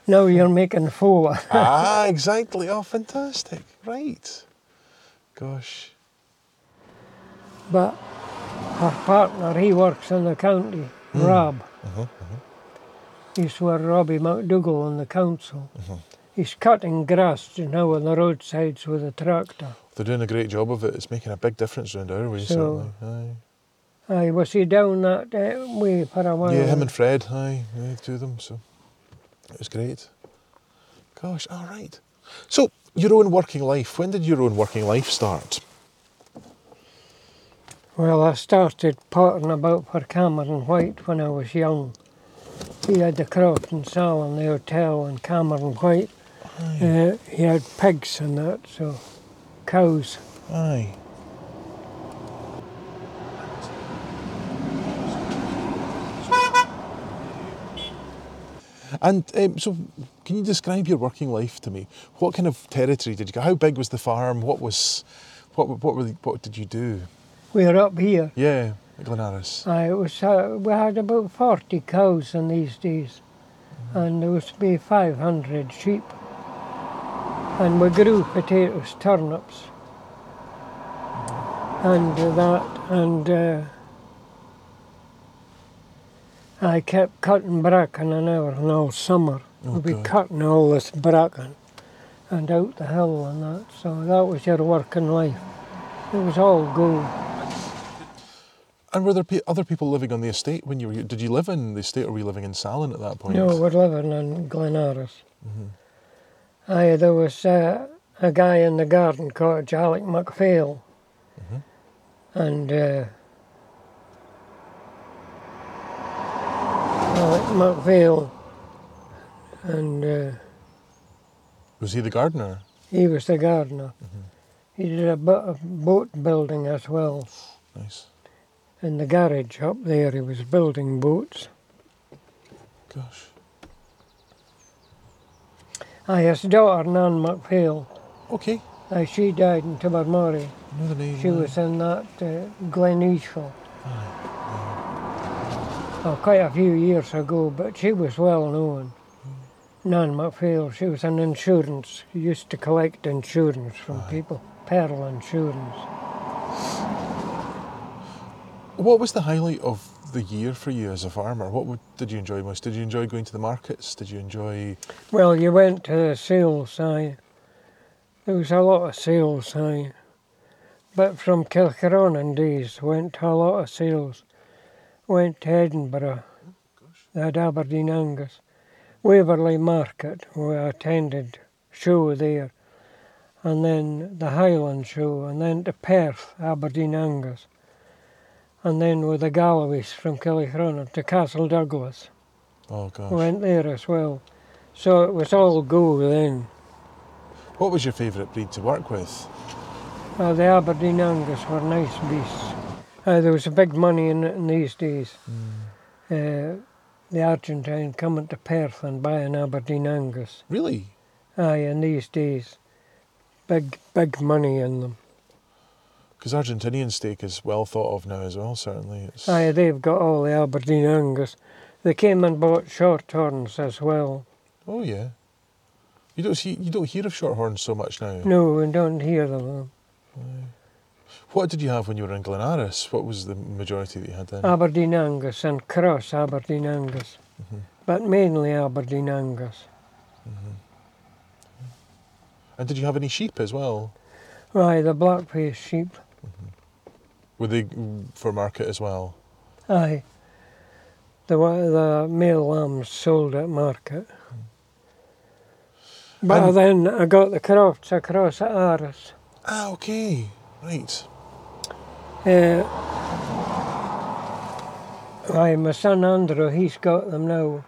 [0.07, 1.37] Now you're making four.
[1.51, 2.67] ah, exactly.
[2.69, 3.61] Oh, fantastic.
[3.85, 4.43] Right.
[5.35, 5.91] Gosh.
[7.71, 7.91] But
[8.79, 11.61] her partner, he works in the county, Rob.
[11.85, 12.05] Uh-huh,
[13.35, 15.69] He's with Robbie McDougall on the council.
[16.35, 19.67] He's cutting grass you know on the roadsides with a tractor.
[19.95, 20.95] They're doing a great job of it.
[20.95, 23.35] It's making a big difference around our way, So- certainly.
[24.09, 26.33] Aye, was he down that uh, way for a Aye.
[26.33, 26.53] while?
[26.53, 28.59] Yeah, him and Fred, aye, aye, two of them, so
[29.49, 30.09] it was great.
[31.21, 31.97] Gosh, all right.
[32.49, 35.61] So, your own working life, when did your own working life start?
[38.01, 41.93] Well, I started potting about for Cameron White when I was young.
[42.87, 46.09] He had the Crofton Salen, the hotel in Cameron White.
[46.59, 48.95] Uh, he had pigs and that, so
[49.67, 50.17] cows.
[50.49, 50.95] Aye.
[58.99, 59.77] And um, so,
[60.25, 61.85] can you describe your working life to me?
[62.15, 63.41] What kind of territory did you go?
[63.41, 64.41] How big was the farm?
[64.41, 65.03] What was,
[65.53, 67.01] what what were the, what did you do?
[67.53, 68.31] We're up here.
[68.35, 69.65] Yeah, at Glen Aros.
[69.67, 73.21] It was, uh, we had about 40 cows in these days,
[73.93, 76.03] and there was to be 500 sheep.
[77.59, 79.63] And we grew potatoes, turnips,
[81.83, 83.61] and that, and uh,
[86.61, 89.41] I kept cutting bracken and everything all summer.
[89.65, 90.05] Oh, We'd be God.
[90.05, 91.55] cutting all this bracken
[92.29, 93.65] and out the hill and that.
[93.73, 95.35] So that was your working life.
[96.13, 97.05] It was all gold.
[98.93, 100.93] And were there pe- other people living on the estate when you were?
[101.03, 103.35] Did you live in the estate, or were you living in Salen at that point?
[103.37, 105.21] No, we're living in Glen Aros.
[106.67, 107.87] Aye, there was uh,
[108.21, 110.81] a guy in the garden cottage, Alec McPhail,
[112.33, 113.05] and uh,
[117.15, 118.29] Alec McPhail,
[119.63, 120.31] and uh,
[121.79, 122.59] Was he the gardener?
[122.89, 123.93] he was the gardener.
[124.75, 127.27] He did a bo- boat building as well.
[127.75, 128.07] Nice.
[128.83, 131.47] In the garage up there, he was building boats.
[132.93, 133.27] Gosh.
[136.07, 137.85] Aye, his daughter, Nan McPhail,
[138.31, 138.59] Okay.
[138.89, 140.49] aye, she died in Tobermory.
[140.73, 141.19] I know name.
[141.21, 143.21] She was in that uh, Glen.
[146.03, 148.93] Oh, quite a few years ago, but she was well known.
[149.83, 155.77] Nan McPhail, she was an insurance, used to collect insurance from people, Pearl Insurance.
[158.81, 161.51] What was the highlight of the year for you as a farmer?
[161.51, 162.63] What would, did you enjoy most?
[162.63, 163.93] Did you enjoy going to the markets?
[163.93, 164.75] Did you enjoy?
[165.11, 166.77] Well, you went to the sales.
[166.77, 167.15] There
[168.25, 169.93] was a lot of sales, aye.
[170.95, 174.23] But from Killichronan days, went to a lot of sales.
[175.05, 176.23] Went to Edinburgh,
[177.13, 178.39] they had Aberdeen Angus.
[179.03, 181.37] Waverley Market, we attended
[181.69, 182.51] show there.
[183.43, 187.45] And then the Highland show, and then to Perth, Aberdeen Angus.
[188.63, 192.09] And then with the Galloways from Killichronan to Castle Douglas.
[192.69, 193.11] Oh gosh.
[193.11, 194.21] Went there as well.
[194.73, 196.47] So it was all go then.
[197.57, 199.27] What was your favourite breed to work with?
[200.17, 202.53] Uh, the Aberdeen Angus were nice beasts.
[203.05, 205.15] Uh, there was a big money in it in these days.
[206.09, 206.55] Uh,
[207.09, 210.43] the Argentine coming to Perth and buying Aberdeen Angus.
[210.49, 210.87] Really?
[211.37, 212.57] Aye, in these days.
[213.47, 214.97] big, big money in them.
[216.21, 219.05] Because Argentinian steak is well thought of now as well, certainly.
[219.05, 221.35] It's, Aye, they've got all the Aberdeen Angus.
[221.81, 224.27] They came and bought shorthorns as well.
[224.67, 225.09] oh, yeah.
[226.15, 228.21] You don't, see, you don't hear of shorthorns so much now.
[228.23, 229.71] No, we don't hear of them.
[231.31, 232.91] What did you have when you were in Glen Aros?
[232.91, 234.45] What was the majority that you had then?
[234.45, 237.61] Aberdeen Angus and cross Aberdeen Angus, Mhm.
[237.87, 239.63] but mainly Aberdeen Angus.
[242.59, 243.91] And did you have any sheep as well?
[244.53, 245.97] Aye, the black faced sheep.
[247.41, 247.65] Were they
[248.13, 249.15] for market as well?
[249.67, 250.03] Aye.
[251.25, 254.07] The, the male lambs sold at market.
[256.21, 259.13] But And- then I got the crofts across at Aros.
[259.43, 260.27] Ah, okay.
[260.61, 261.03] Right.
[262.23, 262.61] Uh,
[265.33, 267.65] aye, my son Andrew, he's got them now.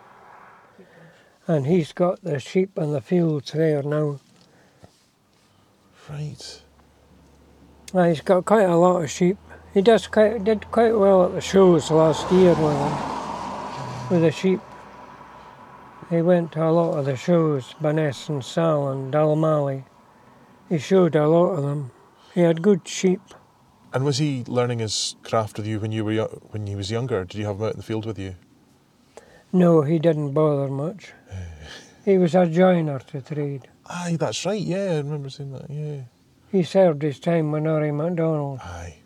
[1.47, 4.19] And he's got the sheep in the fields there now.
[6.07, 6.61] Right.
[7.95, 9.39] Aye, he's got quite a lot of sheep.
[9.73, 14.31] He does quite, did quite well at the shows last year with them, with the
[14.31, 14.59] sheep.
[16.11, 19.85] He went to a lot of the shows, Banes and Sal and Dalmally.
[20.69, 21.91] He showed a lot of them.
[22.35, 23.21] He had good sheep.
[23.93, 27.25] And was he learning his craft with you when you were when he was younger?
[27.25, 28.35] Did you have him out in the field with you?
[29.51, 31.13] No, he didn't bother much.
[32.05, 33.69] He was a joiner to trade.
[33.85, 34.61] Aye, that's right.
[34.61, 35.69] Yeah, I remember seeing that.
[35.69, 36.01] Yeah.
[36.51, 38.59] He served his time with Norrie MacDonald.
[38.61, 39.02] Aye.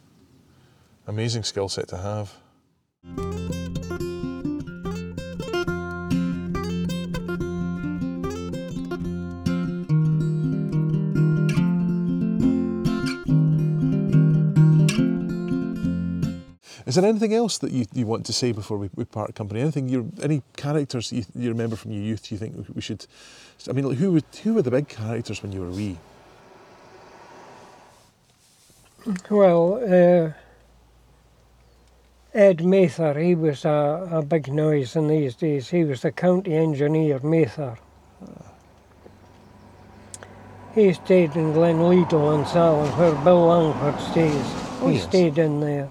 [1.08, 2.34] Amazing skill set to have.
[16.86, 19.62] Is there anything else that you, you want to say before we, we part company?
[19.62, 22.32] Anything you any characters you, you remember from your youth?
[22.32, 23.05] You think we should?
[23.70, 25.97] I mean, like, who would, who were the big characters when you were wee?
[29.30, 30.32] Well, uh,
[32.38, 35.72] Ed Mather, he was a, a big noise in these days.
[35.72, 37.80] He was the county engineer, Mather.
[40.76, 44.46] He stayed in Glenleadle and Salen, where Bill Langford stays.
[44.80, 45.06] Oh, he yes.
[45.06, 45.90] stayed in there.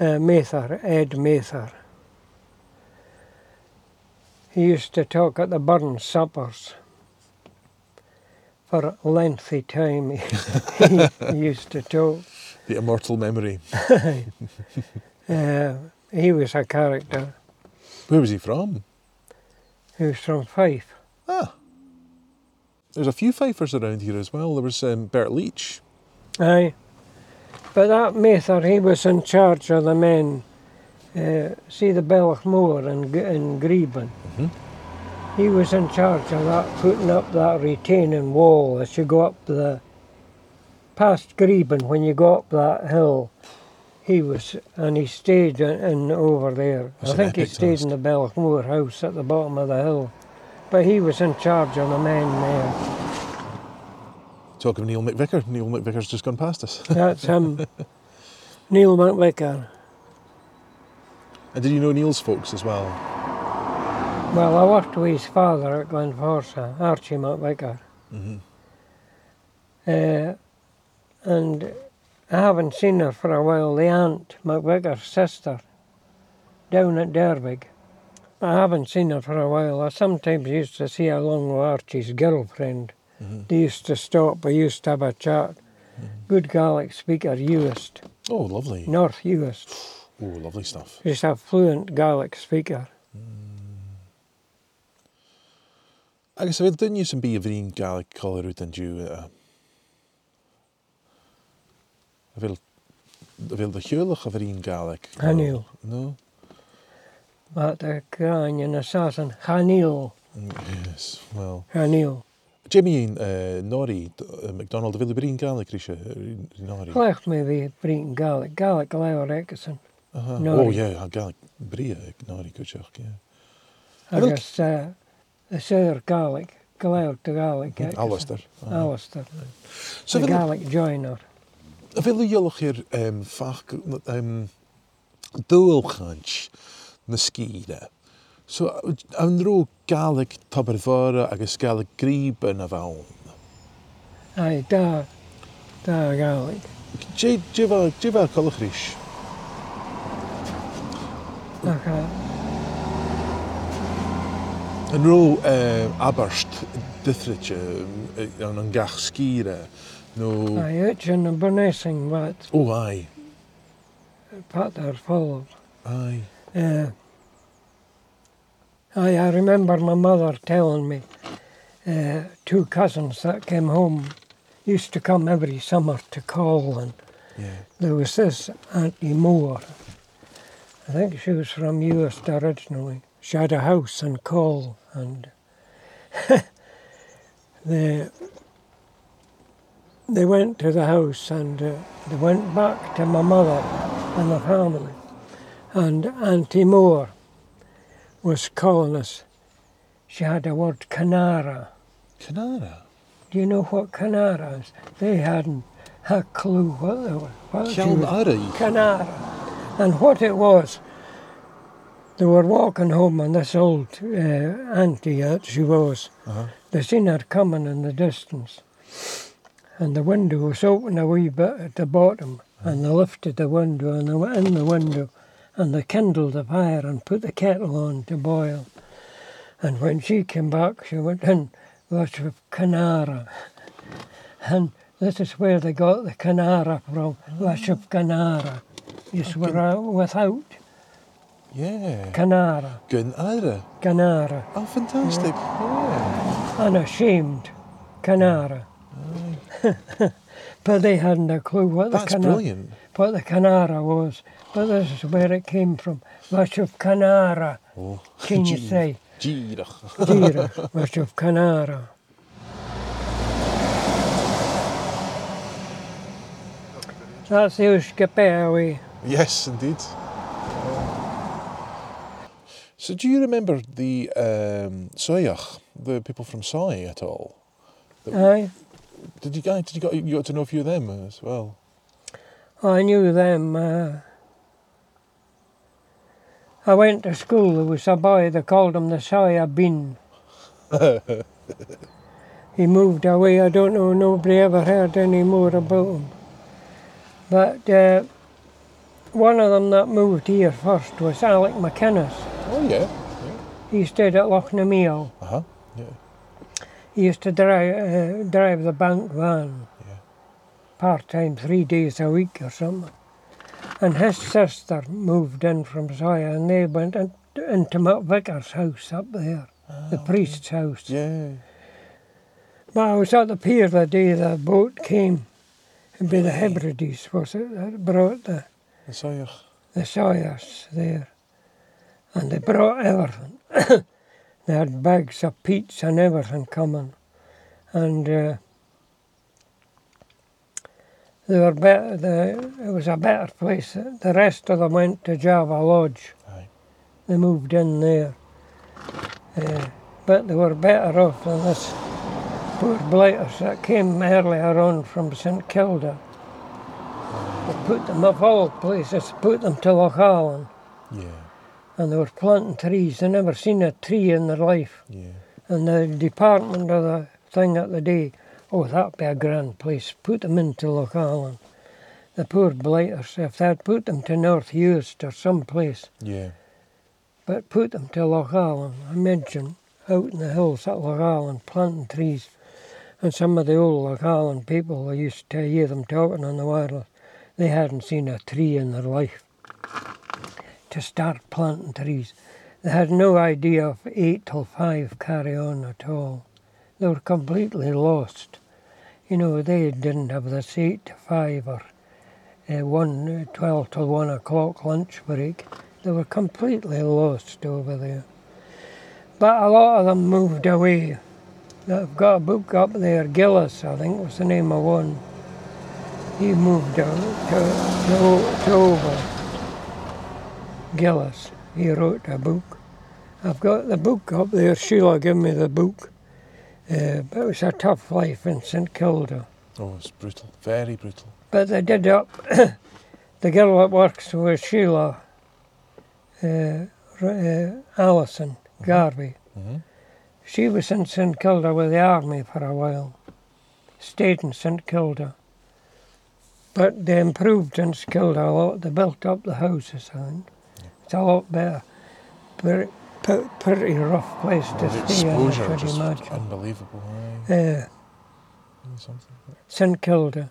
[0.00, 1.70] Uh, Mather, Ed Mather.
[4.52, 6.72] He used to talk at the burn suppers
[8.70, 10.12] for a lengthy time.
[10.78, 12.20] he, he used to talk.
[12.68, 13.60] The immortal memory.
[15.28, 15.74] Uh,
[16.12, 17.34] he was a character.
[18.08, 18.84] Where was he from?
[19.98, 20.86] He was from Fife.
[21.28, 21.52] Ah.
[22.94, 24.54] There's a few Fifers around here as well.
[24.54, 25.80] There was um, Bert Leach.
[26.38, 26.74] Aye.
[27.74, 30.42] But that Mather, he was in charge of the men.
[31.14, 34.08] Uh, see the Bellochmore G- in Gribun.
[34.38, 34.50] Mhm.
[35.36, 39.34] He was in charge of that, putting up that retaining wall as you go up
[39.46, 39.80] the
[40.94, 41.82] past Gribun.
[41.82, 43.30] When you go up that hill,
[44.06, 46.92] he was, and he stayed in, in over there.
[47.00, 47.82] That's I think he stayed task.
[47.84, 50.12] in the Bellochmore house at the bottom of the hill.
[50.70, 52.72] But he was in charge of the men there.
[54.58, 55.46] Talk of Neil McVicker.
[55.46, 56.78] Neil McVicker's just gone past us.
[56.88, 57.58] That's him.
[58.70, 59.66] Neil McVicker.
[61.54, 62.84] and did you know Neil's folks as well?
[64.34, 67.78] Well, I worked with his father at Glenforsa, Archie McVicker.
[68.12, 68.40] Mhm.
[69.86, 70.34] Uh,
[71.24, 71.72] and
[72.30, 75.60] I haven't seen her for a while, the aunt, McVicker's sister,
[76.70, 77.64] down at Dervaig.
[78.42, 79.80] I haven't seen her for a while.
[79.80, 82.92] I sometimes used to see her along with Archie's girlfriend.
[83.22, 83.48] Mhm.
[83.48, 85.50] They used to stop, we used to have a chat.
[85.52, 86.06] Mm-hmm.
[86.28, 88.84] Good Gaelic speaker, Uist, Oh, lovely.
[88.88, 89.68] North Uist.
[90.20, 91.00] Oh, lovely stuff.
[91.04, 92.88] He's a fluent Gaelic speaker.
[96.36, 99.35] Agus bhfuil duine san bí a bhrín Gaelic choirú an dú a bhfuil bhfuil de
[103.80, 105.08] cheolach a bhrín Gaelic.
[105.18, 105.64] Aniu.
[105.84, 106.16] No?
[107.54, 110.52] But the Grain and Assassin, Hanil, Mm,
[110.86, 111.64] Yes, well.
[111.72, 112.22] Hanil.
[112.68, 115.96] Jimmy uh, Norrie, uh, McDonald, bhfuil bhrín Gaelic ríise
[116.58, 116.92] Norrie.
[116.92, 119.78] Left me the Breton Gaelic, Gaelic Leo Rickerson.
[120.12, 120.38] Uh-huh.
[120.38, 120.66] Norrie.
[120.66, 121.96] Oh, yeah, a Gaelic bria
[122.28, 123.06] Norrie goteach, yeah.
[124.12, 124.30] I Look.
[124.30, 124.92] guess uh,
[125.50, 127.76] the Southern Gaelic, Gaelic to Gaelic.
[127.76, 127.94] Rickerson.
[127.96, 128.38] Alistair.
[128.62, 128.74] Uh-huh.
[128.74, 129.24] Alistair,
[130.04, 131.18] So the bhfuil Gaelic joiner.
[131.96, 133.62] a fel yw'ch i'r um, ffach
[134.12, 134.32] um,
[135.48, 136.32] dwylchant
[137.08, 137.86] na sgida.
[138.46, 138.68] So,
[139.22, 143.32] yn rhyw galeg tabarfara agos galeg grib yn y fawn?
[144.36, 145.06] Ai, da,
[145.86, 146.68] da galeg.
[147.16, 147.34] Ti
[147.64, 148.86] fa colwch rys?
[151.66, 151.98] Ac a...
[154.96, 156.60] Yn rhyw uh, abarst
[157.08, 159.62] dythrych yn gach sgira,
[160.16, 160.30] no...
[160.62, 163.06] Ai, eich yn y bynnesing, wat, O, ai,
[164.52, 165.44] pat ar ffol.
[165.84, 166.22] ai.
[166.56, 166.90] Uh,
[168.96, 171.02] I, I remember my mother telling me
[171.86, 174.06] uh, two cousins that came home
[174.64, 176.92] used to come every summer to Coll, and
[177.38, 177.58] Yeah.
[177.78, 179.60] there was this Auntie Moore.
[180.88, 183.02] I think she was from Uist originally.
[183.20, 185.28] She had a house in Coll, and
[187.66, 188.08] they
[190.08, 191.74] they went to the house and uh,
[192.08, 193.60] they went back to my mother
[194.20, 194.92] and the family.
[195.72, 197.10] And Auntie Moore
[198.22, 199.24] was calling us.
[200.06, 201.68] She had a word Canara.
[202.20, 202.82] Canara.
[203.30, 204.72] Do you know what Canara is?
[204.98, 205.64] They hadn't
[206.08, 207.30] a clue what they were.
[207.50, 207.74] What was-
[208.56, 209.06] Canara.
[209.78, 210.78] And what it was,
[212.16, 216.46] they were walking home and this old uh, auntie that she was, Uh-huh.
[216.70, 218.62] they seen her coming in the distance.
[219.78, 222.40] And the window was open a wee bit at the bottom.
[222.62, 225.10] And they lifted the window and they went in the window
[225.56, 228.66] and they kindled the fire and put the kettle on to boil.
[229.62, 231.50] And when she came back, she went in
[231.90, 233.26] lots of Canara.
[234.42, 238.62] And this is where they got the Canara from, Lash of Canara.
[239.12, 240.42] Yes, we're uh, without
[241.54, 242.10] Yeah.
[242.12, 243.62] Canara, Gun ara.
[243.80, 245.34] Canara, Oh, fantastic.
[245.34, 246.56] Yeah.
[246.58, 247.50] unashamed
[248.02, 248.62] Canara.
[250.64, 252.70] but they hadn't a clue what the Canara, brilliant.
[252.96, 254.22] what the Canara was.
[254.54, 256.02] But this is where it came from.
[256.30, 258.00] Lash of Canara, Oh.
[258.22, 258.96] can you say?
[259.20, 260.06] Gírach.
[260.06, 261.88] Dear, Lash of Canara.
[267.28, 268.78] That's the Ushkapewi.
[269.04, 269.80] Yes, indeed.
[272.78, 277.36] So, do you remember the um, Soyach, the people from Soay at all?
[278.12, 278.50] Aye,
[279.20, 281.22] Did you guys, did you got, you got to know a few of them as
[281.22, 281.56] well?
[282.62, 283.56] I knew them.
[283.56, 284.00] Uh,
[286.66, 287.54] I went to school.
[287.54, 289.96] There was a boy, they called him the Soya Bin.
[292.56, 293.40] he moved away.
[293.40, 296.08] I don't know, nobody ever heard any more about him.
[297.30, 298.04] But uh,
[299.12, 302.12] one of them that moved here first was Alec McInnes.
[302.48, 302.88] Oh yeah.
[303.70, 305.10] He stayed at Lochnameal.
[305.20, 305.42] Uh huh.
[306.96, 309.96] He used to drive, uh, drive the bank van Yeah.
[310.78, 312.90] part time, three days a week or something.
[313.82, 319.12] And his sister moved in from Zoya and they went in, into McVicker's house up
[319.12, 319.46] there,
[319.90, 320.88] the priest's house.
[320.88, 321.32] Yeah.
[322.72, 325.26] But I was at the pier the day the boat came.
[325.96, 328.44] It'd be the Hebrides, was it, that brought the,
[328.86, 329.30] The Soyach.
[329.74, 331.08] the Sawyers there.
[332.14, 333.84] And they brought everything.
[334.46, 336.94] they had bags of peats and everything coming.
[337.72, 338.36] And uh,
[341.28, 343.72] they were better, the, it was a better place.
[343.72, 346.14] The rest of them went to Java Lodge.
[346.28, 346.46] Aye.
[347.08, 348.16] They moved in there.
[349.36, 349.68] Uh,
[350.06, 351.72] but they were better off than this
[352.58, 355.98] poor blighters that came earlier on from St Kilda.
[357.48, 360.48] They put them of all places, put them to Lochaline
[360.92, 361.25] Yeah.
[361.76, 363.00] And they were planting trees.
[363.00, 364.82] They never seen a tree in their life.
[364.88, 365.08] Yeah.
[365.48, 368.12] And the department of the thing at the day,
[368.50, 369.94] oh, that'd be a grand place.
[370.02, 371.38] Put them into Lochaline.
[372.14, 376.30] The poor blighters, if they'd put them to North Uist or some place, Yeah.
[377.26, 379.56] but put them to Lochaline, imagine
[379.88, 382.30] out in the hills at Lochaline planting trees.
[383.02, 386.46] And some of the old Lochaline people, I used to hear them talking on the
[386.46, 386.86] wireless,
[387.36, 389.22] they hadn't seen a tree in their life.
[390.76, 392.12] To start planting trees.
[392.60, 396.26] They had no idea of eight till five carry on at all.
[396.78, 398.38] They were completely lost.
[399.08, 401.62] You know, they didn't have this eight to five or
[402.50, 405.46] uh, one, uh, 12 till one o'clock lunch break.
[405.82, 408.04] They were completely lost over there.
[409.18, 410.98] But a lot of them moved away.
[411.66, 414.98] I've got a book up there, Gillis, I think was the name of one.
[416.18, 417.38] He moved out to,
[417.88, 419.15] to, to Oval.
[420.76, 422.58] Gillis, he wrote a book.
[423.24, 425.90] I've got the book up there, Sheila gave me the book.
[426.70, 429.26] Uh, but it was a tough life in St Kilda.
[429.58, 430.28] Oh, it's brutal.
[430.42, 431.08] Very brutal.
[431.30, 432.08] But they did up.
[433.20, 435.00] the girl that works with Sheila,
[436.22, 436.66] uh,
[437.02, 439.62] uh, Alison Garvey, Mhm.
[440.24, 442.94] she was in St Kilda with the army for a while.
[443.78, 445.14] Stayed in St Kilda.
[446.54, 448.60] But they improved in St Kilda a lot.
[448.62, 450.26] They built up the houses, I think.
[450.86, 451.62] It's a lot better.
[452.38, 452.68] Per-
[453.02, 456.06] p- pretty rough place to the stay I should just imagine.
[456.08, 456.82] unbelievable.
[458.78, 459.08] Something.
[459.48, 460.30] St Kilda.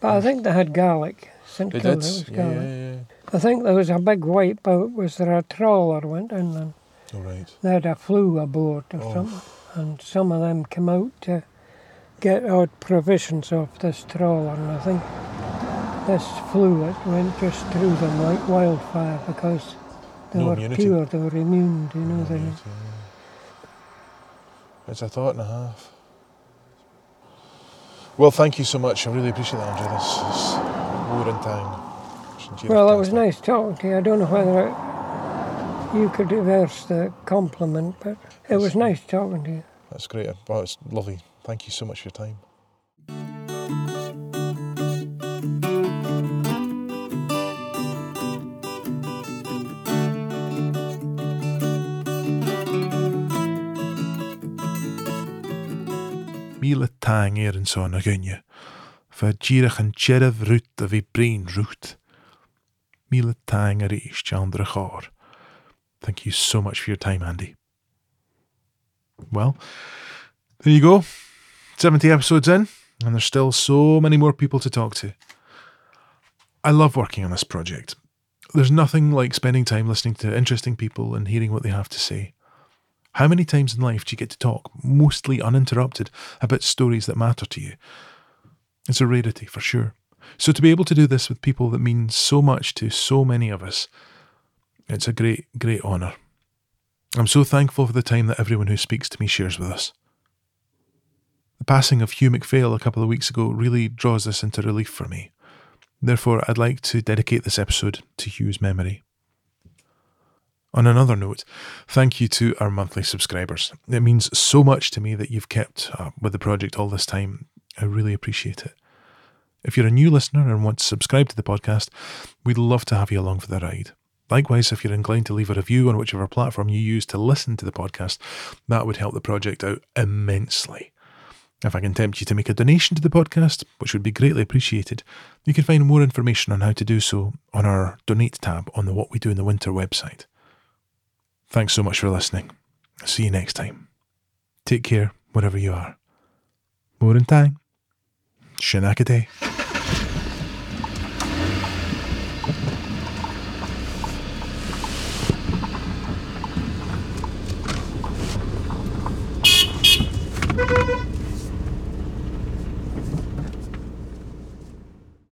[0.00, 1.30] But I think they had garlic.
[1.46, 2.04] St They Kilda did.
[2.04, 2.56] was Yeah, Gaelic.
[2.56, 2.98] yeah, yeah.
[3.32, 4.92] I think there was a big white boat.
[4.92, 6.74] Was there a trawler went in and
[7.14, 7.46] All right.
[7.62, 9.12] they had a flu aboard or Oh.
[9.14, 9.40] something?
[9.74, 11.42] And some of them came out to
[12.20, 14.54] get odd provisions off this trawler.
[14.54, 15.02] And I think
[16.06, 19.74] this fluid went just through them like wildfire because
[20.32, 20.84] they No were immunity.
[20.84, 22.18] pure, they were immune, you know.
[22.20, 22.52] All They, yeah.
[24.88, 25.90] It's a thought and a half.
[28.18, 29.06] Well, thank you so much.
[29.06, 29.96] I really appreciate that, Andrew.
[29.96, 30.56] This is
[31.10, 32.68] more in time.
[32.68, 33.96] well, it was nice talking to you.
[33.98, 38.16] I don't know whether it, you could reverse the compliment, but
[38.48, 39.64] it was nice talking to you.
[39.90, 40.28] That's great.
[40.48, 41.20] Well, it's lovely.
[41.44, 42.38] Thank you so much for your time.
[56.64, 58.40] Míle tang er en son a gunje,
[59.10, 61.96] for gyrach an tjerf rut a vi brin rut.
[63.12, 65.10] Míle tang a reis chandra chor.
[66.00, 67.54] Thank you so much for your time, Andy.
[69.30, 69.58] Well,
[70.62, 71.04] there you go.
[71.76, 72.68] 70 episodes in,
[73.04, 75.12] and there's still so many more people to talk to.
[76.62, 77.94] I love working on this project.
[78.54, 82.00] There's nothing like spending time listening to interesting people and hearing what they have to
[82.00, 82.33] say.
[83.14, 86.10] How many times in life do you get to talk, mostly uninterrupted,
[86.40, 87.74] about stories that matter to you?
[88.88, 89.94] It's a rarity for sure.
[90.36, 93.24] So to be able to do this with people that mean so much to so
[93.24, 93.86] many of us,
[94.88, 96.14] it's a great, great honour.
[97.16, 99.92] I'm so thankful for the time that everyone who speaks to me shares with us.
[101.58, 104.88] The passing of Hugh MacPhail a couple of weeks ago really draws this into relief
[104.88, 105.30] for me.
[106.02, 109.03] Therefore, I'd like to dedicate this episode to Hugh's memory.
[110.74, 111.44] On another note,
[111.86, 113.72] thank you to our monthly subscribers.
[113.88, 117.06] It means so much to me that you've kept up with the project all this
[117.06, 117.46] time.
[117.80, 118.74] I really appreciate it.
[119.62, 121.90] If you're a new listener and want to subscribe to the podcast,
[122.44, 123.92] we'd love to have you along for the ride.
[124.28, 127.56] Likewise, if you're inclined to leave a review on whichever platform you use to listen
[127.58, 128.18] to the podcast,
[128.66, 130.90] that would help the project out immensely.
[131.64, 134.10] If I can tempt you to make a donation to the podcast, which would be
[134.10, 135.04] greatly appreciated,
[135.44, 138.86] you can find more information on how to do so on our donate tab on
[138.86, 140.26] the What We Do in the Winter website.
[141.54, 142.50] Thanks so much for listening.
[143.04, 143.86] See you next time.
[144.66, 145.96] Take care wherever you are.
[146.98, 147.60] More in time.
[148.58, 149.28] Shinakade.